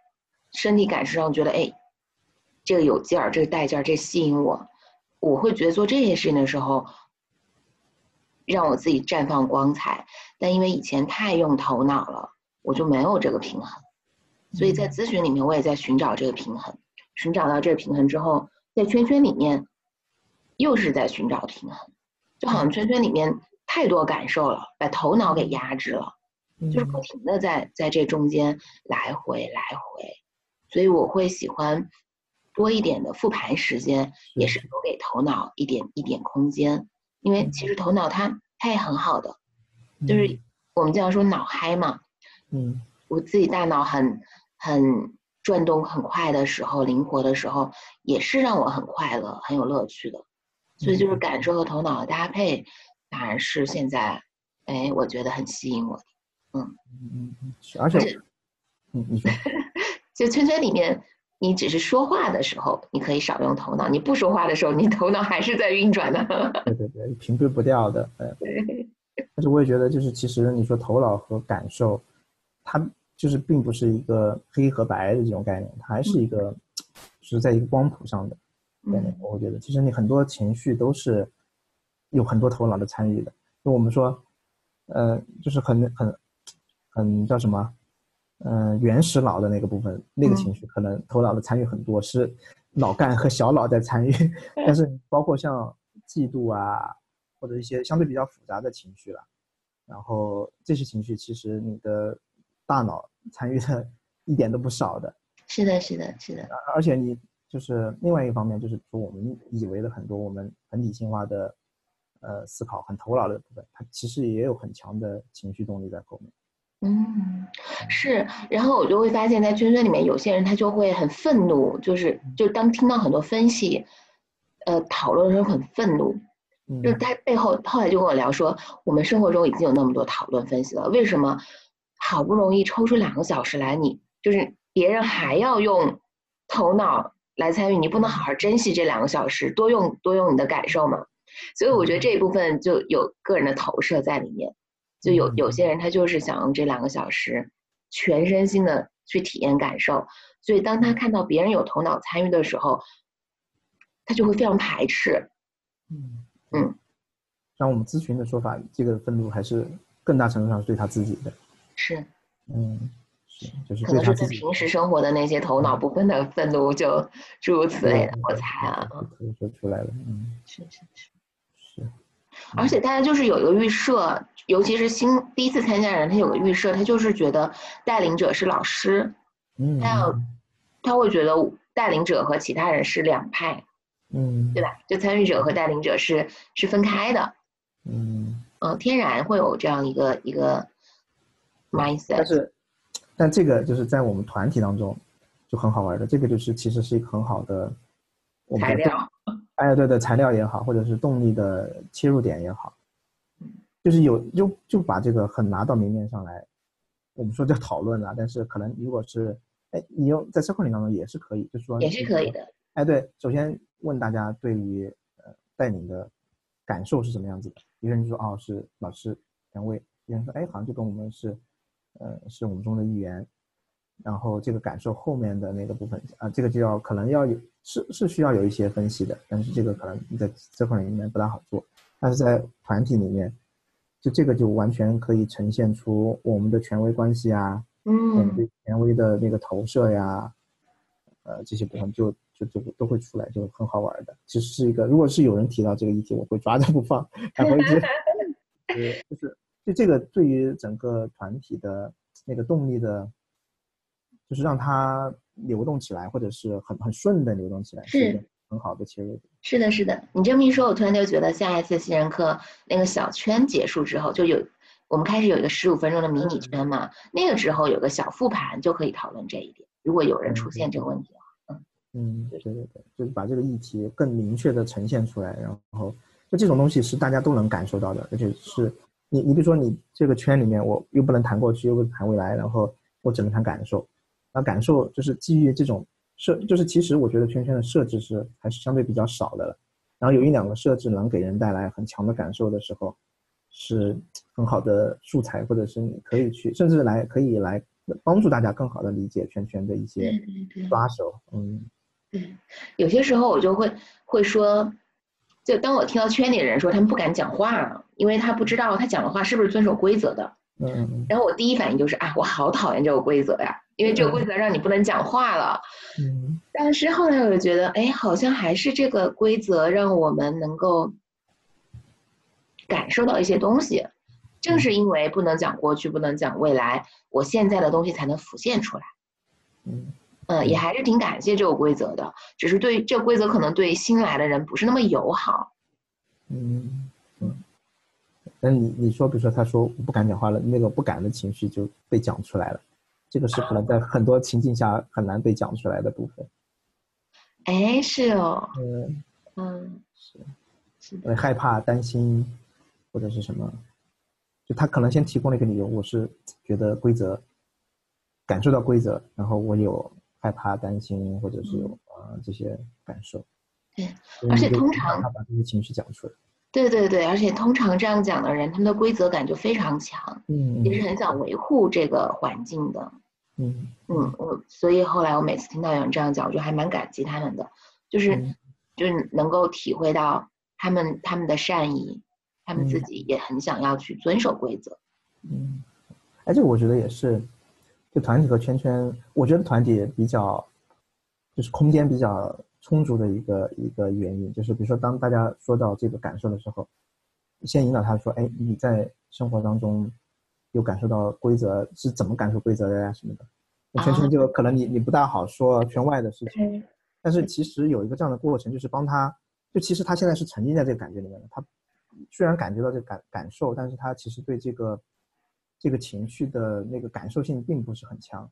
[0.53, 1.73] 身体感受上觉得，哎，
[2.63, 4.69] 这个有劲儿，这个带劲儿，这吸引我，
[5.19, 6.87] 我会觉得做这些事情的时候，
[8.45, 10.07] 让我自己绽放光彩。
[10.39, 13.83] 但因为以前太用头脑了，我就没有这个平衡，
[14.53, 16.79] 所以在咨询里面我也在寻找这个平衡，
[17.15, 19.67] 寻找到这个平衡之后，在圈圈里面
[20.59, 21.91] 又是在寻找平衡，
[22.39, 23.41] 就好像圈圈里面。
[23.69, 26.15] 太多感受了，把头脑给压制了，
[26.73, 30.17] 就是不停的在在这中间来回来回，
[30.71, 31.89] 所以我会喜欢
[32.55, 34.59] 多一点的复盘时间，也是。
[34.59, 36.89] 留给头脑一点一点空间，
[37.21, 39.37] 因为其实头脑它它也很好的，
[40.09, 40.41] 就是
[40.75, 42.01] 我们经常说脑嗨嘛，
[42.51, 44.23] 嗯，我自己大脑很
[44.57, 47.71] 很转动很快的时候，灵活的时候，
[48.03, 50.25] 也是让我很快乐很有乐趣的，
[50.79, 52.65] 所以就是感受和头脑的搭配。
[53.11, 54.21] 反而是现在，
[54.67, 56.03] 哎，我觉得很吸引我的，
[56.53, 56.77] 嗯
[57.13, 58.19] 嗯嗯，而且，
[58.93, 59.31] 嗯，你说，
[60.15, 61.03] 就圈圈里面，
[61.39, 66.25] 你只是说话的时候，你可以少用头脑；你不说话的时候，你头脑还是在运转的。
[66.67, 68.09] 对对对，屏蔽不掉的。
[68.39, 68.89] 对。
[69.35, 72.01] 但是我也觉得，就是其实你说头脑和感受，
[72.63, 72.79] 它
[73.17, 76.55] 就是并不是一个黑和白的这种概念，它还是一个，
[77.23, 78.37] 是在一个光谱上的
[78.93, 79.17] 概念。
[79.21, 81.27] 我会觉得，其实你很多情绪都是。
[82.11, 83.33] 有很多头脑的参与的，
[83.63, 84.23] 就我们说，
[84.87, 86.19] 呃，就是很很
[86.89, 87.75] 很叫什么，
[88.45, 92.35] 嗯，原始脑的那个部分，那个情绪可能头脑的参与很多，是
[92.71, 94.13] 脑干和小脑在参与。
[94.55, 95.75] 但是包括像
[96.09, 96.95] 嫉妒啊，
[97.39, 99.21] 或者一些相对比较复杂的情绪了，
[99.87, 102.19] 然后这些情绪其实你的
[102.67, 103.87] 大脑参与的
[104.25, 105.15] 一点都不少的。
[105.47, 106.49] 是的，是的，是的。
[106.75, 107.19] 而且你
[107.49, 111.55] 就是另外一个方面，就是说我们以为的很多我们很理性化的。
[112.21, 116.33] 呃，思考很头脑的部分，它其实也有很强的情绪动力在后面。
[116.81, 117.47] 嗯，
[117.89, 118.27] 是。
[118.49, 123.85] 然后我就会发现，在圈圈里面，有些人他就会很愤怒，就是就当听到很多分析，
[124.67, 126.17] 呃，讨论的时候很愤怒。
[126.83, 128.55] 就是他背后后来就跟我聊说，
[128.85, 131.39] 我们生活中已经有那么多讨论分析了，为什么
[131.99, 135.99] 好不容易抽出两个小时来，你就是别人还要用
[136.47, 141.07] 头脑来参与，你不能好好珍惜这两个小时，多用多用你的感受吗？
[141.57, 144.55] 所以我觉得这一部分就有个人的投射在里面，
[145.01, 147.51] 就有有些人他就是想用这两个小时
[147.91, 150.07] 全身心的去体验感受，
[150.43, 152.81] 所以当他看到别人有头脑参与的时候，
[154.05, 155.29] 他就会非常排斥，
[155.91, 156.25] 嗯。
[156.51, 156.75] 嗯，
[157.59, 159.69] 像我们咨询的说法，这个愤怒还是
[160.03, 161.31] 更大程度上是对他自己的。
[161.75, 162.03] 是，
[162.47, 162.91] 嗯，
[163.27, 167.07] 是，就是可能是在平时生活的那些头脑部分的愤怒，就
[167.43, 168.89] 诸如此类的，我猜啊，
[169.39, 171.11] 说出来了，嗯，是是是
[171.79, 171.87] 是，
[172.57, 177.53] 而且大家就是有一个预设，尤其是新第一次参加人，他有个预设，他就是觉得
[177.85, 179.13] 带领者是老师，
[179.59, 180.21] 嗯，他要
[180.83, 181.35] 他会觉得
[181.75, 183.65] 带领者和其他人是两派。
[184.11, 184.79] 嗯，对吧？
[184.89, 187.35] 就参与者和带领者是是分开的，
[187.85, 190.67] 嗯嗯，天然会有这样一个一个
[191.71, 192.17] mindset。
[192.17, 192.53] 但是，
[193.19, 194.97] 但这个就是在我们团体当中
[195.47, 197.71] 就很好玩的，这个就是其实是一个很好的
[198.59, 199.07] 材料。
[199.59, 202.73] 哎，对对，材料也好，或者是动力的切入点也好，
[203.83, 206.47] 就是有就就把这个很拿到明面上来，
[207.15, 208.15] 我们说叫讨论了。
[208.17, 209.37] 但是可能如果是
[209.73, 212.41] 哎，你用在 circle 当中也是可以，就是说也是可以的。
[212.75, 214.87] 哎，对，首先问大家对于
[215.17, 216.09] 呃带领的
[216.65, 217.57] 感受是什么样子的？
[217.81, 219.19] 有人就说哦是老师
[219.55, 221.37] 两位，有人说哎好像就跟我们是，
[221.99, 223.27] 呃是我们中的一员，
[224.05, 231.65] 然后这个感受后面的那个部分啊，这个就要可能要有是是需要有一些分析的，但是这个可能在这块里面不大好做，
[232.01, 233.33] 但是在团体里面，
[234.01, 240.33] 就这个就完全可以呈现出我们的权威关系啊，嗯，对权威的那个投射呀，
[241.25, 242.15] 呃这些部分就。
[242.39, 244.17] 就就都会出来，就很好玩的。
[244.25, 247.05] 其实是一个，如果是有人提到这个议题，我会抓着不放，
[247.35, 247.83] 然后一直，
[248.71, 248.77] 呃，
[249.11, 251.93] 就是就这个对于整个团体的
[252.25, 253.11] 那个动力的，
[254.29, 259.23] 就是让它流动起来，或者是很很顺的流动起来，是一个很好的切入点。
[259.43, 260.03] 是的，是的。
[260.13, 264.45] 你这么一说，我突然就觉得下一次新人课那个小圈结束之后，就有
[264.89, 269.69] 我们开始有一个十五分钟的迷你圈嘛，那个之后有个小复盘就可以讨论这一点。
[269.83, 271.25] 如果有人出现这个问题的话。
[271.95, 275.95] 嗯，对对对，就是把这个议题更明确的呈现出来，然后
[276.31, 278.71] 就这种东西是大家都能感受到的，而且是
[279.09, 283.89] 你你比如说你这个圈里面，我又不能谈过去，又不能谈未来，然后我只能谈感受，
[284.33, 285.87] 那感受就是基于这种
[286.17, 289.59] 设，就是其实我觉得圈圈的设置是还是相对比较少的了，
[289.99, 292.97] 然后有一两个设置能给人带来很强的感受的时候，
[293.51, 293.97] 是
[294.35, 297.63] 很好的素材，或者是你可以去，甚至来可以来
[298.03, 300.13] 帮助大家更好的理解圈圈的一些
[300.69, 301.61] 抓手，嗯。
[302.11, 302.35] 对，
[302.77, 303.71] 有些时候我就会
[304.07, 304.73] 会说，
[305.45, 310.33] 就当我听到圈里的人说他们不敢讲话，因为他不知道他讲的话是不是遵守规则的。
[310.59, 311.05] 嗯。
[311.07, 315.61] 然后我第一反应就是啊，我好讨厌这个规则呀，因为这个规则让你不能讲话了。
[315.99, 316.41] 嗯。
[316.53, 320.93] 但是后来我就觉得，哎，好像还是这个规则让我们能够
[322.67, 323.87] 感受到一些东西。
[324.41, 328.83] 正是因为不能讲过去，不能讲未来，我现在的东西才能浮现出来。
[329.65, 329.93] 嗯。
[330.27, 335.53] 嗯，也还是挺感谢这个规则的，只是对这个规则可能对新来的人不是那么友好。
[336.29, 336.91] 嗯
[337.21, 337.35] 嗯，
[338.39, 342.61] 那你你说，比如说他说我不敢讲话了，那个不敢的情绪就被讲出来了，
[343.11, 346.29] 这个是可能在很多情境下很难被讲出来的部分。
[347.45, 348.49] 哎，是哦。
[348.59, 349.03] 嗯
[349.37, 350.19] 嗯，是
[350.81, 352.27] 是的，害怕、担心
[352.93, 353.53] 或者是什么，
[354.47, 356.11] 就他可能先提供了一个理由，我是
[356.45, 357.21] 觉得规则
[358.27, 359.93] 感受到规则，然后我有。
[360.21, 363.25] 害怕、担心，或者是有啊这些感受。
[363.77, 363.87] 对，
[364.29, 366.13] 而且通常他把这些情绪讲出来。
[366.51, 372.93] 对对对，而且通常这样讲的人，他们的规则感就非常强，嗯，也是很想维护这个环境的。
[373.37, 377.49] 嗯嗯，我所以后来我每次听到有人这样讲，我就还蛮感激他们的，
[377.89, 378.35] 就是
[378.77, 382.03] 就是能够体会到他们他们的善意，
[382.45, 384.79] 他们自己也很想要去遵守规则。
[385.23, 385.63] 嗯，
[386.25, 387.23] 哎，这个我觉得也是。
[387.91, 390.47] 就团体和圈圈，我觉得团体比较，
[391.35, 392.39] 就是空间比较
[392.69, 396.69] 充足的一个一个原因，就是比如说当大家说到这个感受的时候，
[397.43, 399.91] 先引导他说：“哎，你在生活当中
[400.53, 402.93] 有感受到规则是怎么感受规则的呀？
[402.93, 403.25] 什么的。”
[403.83, 406.63] 圈圈就可能你你不大好说圈外的事情，
[407.01, 409.17] 但是其实有一个这样的过程，就是帮他，
[409.55, 411.43] 就其实他现在是沉浸在这个感觉里面的，他
[412.11, 414.79] 虽然感觉到这感感受，但是他其实对这个。
[415.61, 418.31] 这个情绪的那个感受性并不是很强，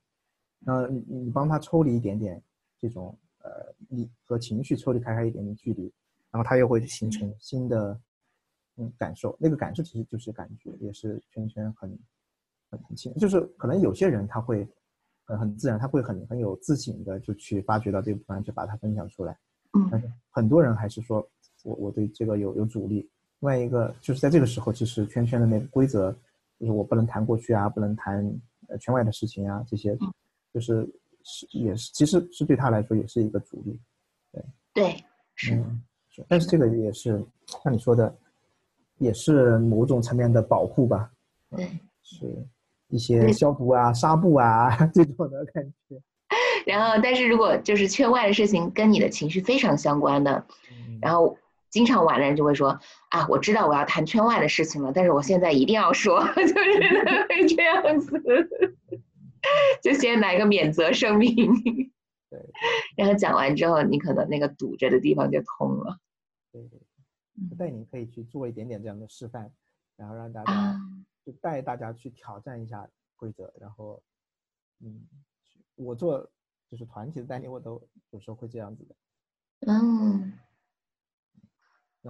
[0.61, 2.41] 那你你帮他抽离一点点
[2.79, 5.83] 这种呃，你和情绪抽离开开一点点距离，
[6.33, 7.99] 然后他又会形成新的
[8.77, 11.89] 嗯感受，那个感受其实就是感觉，也是圈圈很
[12.71, 14.67] 很很轻，就是可能有些人他会
[15.25, 19.39] 很很自然，他会很很有自省的就去发掘到这部分，就把它分享出来，
[19.75, 21.27] 嗯，但是很多人还是说
[21.63, 23.09] 我我对这个有有阻力。
[23.41, 26.11] 另外一个就是在这个时候，其实圈圈的那个规则，
[26.59, 28.25] 就是我不能谈过去啊，不能谈
[28.69, 29.97] 呃圈外的事情啊，这些，
[30.53, 30.89] 就是
[31.29, 33.81] 是也是其实是对他来说也是一个阻力，
[34.33, 35.05] 对对
[35.35, 35.61] 是，
[36.09, 38.17] 是，但是这个也是像你说的，
[38.99, 41.11] 也是某种层面的保护吧，
[41.51, 41.69] 对，
[42.05, 42.27] 是
[42.89, 46.01] 一些消毒啊、纱布啊 这种的感觉。
[46.65, 50.47] 然后，但是如果就是圈外的事情跟你的情绪非常相关的，
[51.01, 51.37] 然后。
[51.69, 52.71] 经常玩的人就会说
[53.11, 56.55] 啊，我知道我要谈圈外的事情了，但是我现在一定要说， 就是
[57.29, 58.19] 会这样子，
[59.83, 61.35] 就先来个免责声明。
[62.29, 62.45] 对，
[62.97, 65.99] 然后讲完之后，你可能那个堵着的地方就通了。
[66.53, 66.81] 对对，
[67.57, 69.53] 带你可以去做一点点这样的示范，
[69.97, 70.81] 然后让大家
[71.25, 74.03] 就带大家去挑战一下规则，然后
[74.81, 75.07] 嗯，
[75.75, 76.31] 我做
[76.69, 77.81] 就是团体的带领，我都
[78.11, 78.97] 有时候会这样子的。
[79.73, 80.33] 嗯。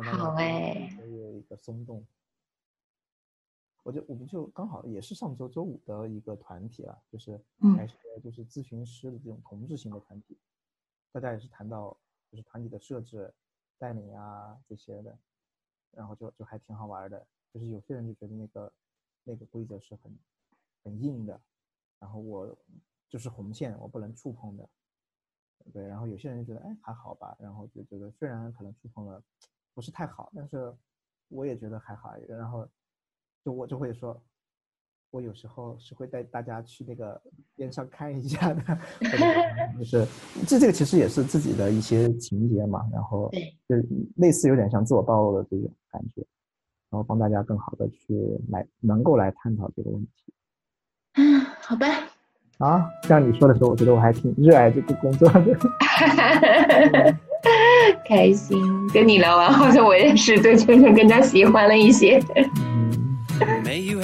[0.02, 2.06] 好哎，有一个松动，
[3.86, 7.40] 我就我们就刚好也是上周周五的一个团体了，就是
[7.76, 10.36] 还是就是咨询师的这种同质型的团体，
[11.12, 11.96] 大家也是谈到
[12.28, 13.32] 就是团体的设置、
[13.78, 15.16] 带领啊这些的，
[15.92, 18.72] 然后就就还挺好玩的，就是有些人就觉得那个
[19.22, 20.18] 那个规则是很
[20.82, 21.40] 很硬的，
[22.00, 22.58] 然后我
[23.08, 24.68] 就是红线，我不能触碰的，
[25.72, 29.22] 对，然后有些人觉得哎还好吧，然后就觉得虽然可能触碰了。
[29.74, 30.74] 不是太好，但是
[31.28, 32.16] 我也觉得还好。
[32.26, 32.66] 然后
[33.46, 34.20] 就我就会说，
[35.12, 37.22] 我有时候是会带大家去那个
[37.54, 38.60] 边上看一下的，
[39.78, 40.04] 就是
[40.48, 42.84] 这这个其实也是自己的一些情节嘛。
[42.92, 43.30] 然后
[43.68, 43.76] 就
[44.16, 46.26] 类似有点像自我暴露的这种感觉，
[46.90, 48.18] 然后帮大家更好的去
[48.50, 50.10] 来能够来探讨这个问题。
[51.14, 51.86] 嗯，好吧。
[52.58, 55.40] 啊，像你说的时候，我觉得我还挺热爱这个工作的。
[58.04, 58.58] 开心，
[58.92, 62.20] 跟你聊完，好像我也是对圈圈更加喜欢了一些。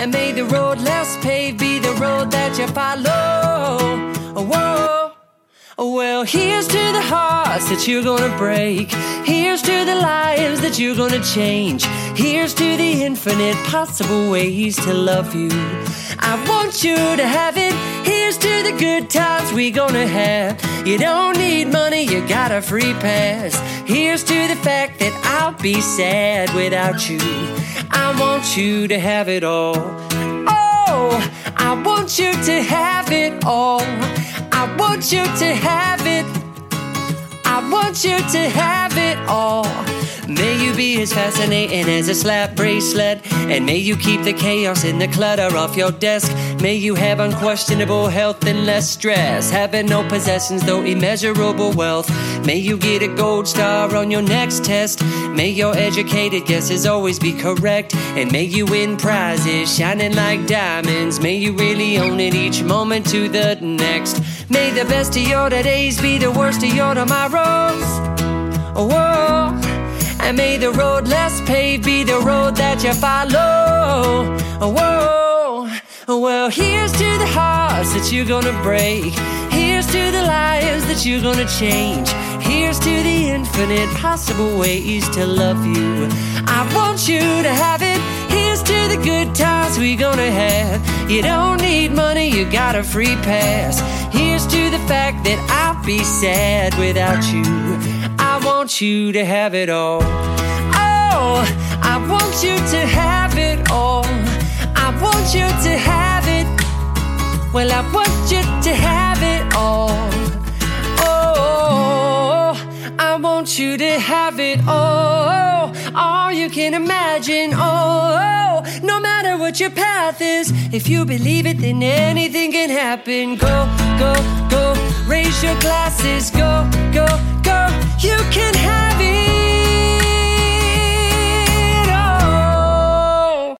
[0.00, 3.76] And may the road less paved be the road that you follow.
[4.34, 5.12] Oh, whoa.
[5.76, 8.90] Well, here's to the hearts that you're gonna break.
[9.26, 11.84] Here's to the lives that you're gonna change.
[12.14, 15.48] Here's to the infinite possible ways to love you.
[16.18, 17.72] I want you to have it.
[18.06, 20.60] Here's to the good times we gonna have.
[20.86, 23.54] You don't need money, you got a free pass.
[23.86, 27.18] Here's to the fact that I'll be sad without you.
[27.90, 29.76] I want you to have it all.
[29.76, 33.82] Oh, I want you to have it all.
[34.52, 36.26] I want you to have it.
[37.44, 39.66] I want you to have it all.
[40.30, 43.20] May you be as fascinating as a slap bracelet.
[43.32, 46.32] And may you keep the chaos and the clutter off your desk.
[46.60, 49.50] May you have unquestionable health and less stress.
[49.50, 52.08] Having no possessions, though immeasurable wealth.
[52.46, 55.02] May you get a gold star on your next test.
[55.30, 57.94] May your educated guesses always be correct.
[57.94, 61.18] And may you win prizes shining like diamonds.
[61.18, 64.22] May you really own it each moment to the next.
[64.48, 67.84] May the best of your days be the worst of your tomorrows.
[68.76, 69.79] Whoa.
[70.22, 74.38] And may the road less paved be the road that you follow.
[74.60, 75.68] Whoa.
[76.06, 79.12] Well, here's to the hearts that you're gonna break.
[79.50, 82.08] Here's to the lives that you're gonna change.
[82.42, 86.08] Here's to the infinite possible ways to love you.
[86.46, 88.00] I want you to have it.
[88.30, 91.10] Here's to the good times we're gonna have.
[91.10, 93.80] You don't need money, you got a free pass.
[94.12, 97.99] Here's to the fact that I'll be sad without you.
[98.40, 100.00] I want you to have it all.
[100.02, 101.44] Oh,
[101.82, 104.06] I want you to have it all.
[104.74, 106.46] I want you to have it.
[107.52, 109.90] Well, I want you to have it all.
[111.04, 115.74] Oh, I want you to have it all.
[115.94, 117.52] All you can imagine.
[117.52, 118.49] Oh,
[119.50, 120.52] what your path is.
[120.72, 123.34] If you believe it, then anything can happen.
[123.34, 123.66] Go,
[123.98, 124.14] go,
[124.48, 124.74] go,
[125.08, 126.30] raise your glasses.
[126.30, 127.06] Go, go,
[127.42, 127.66] go,
[127.98, 130.09] you can have it.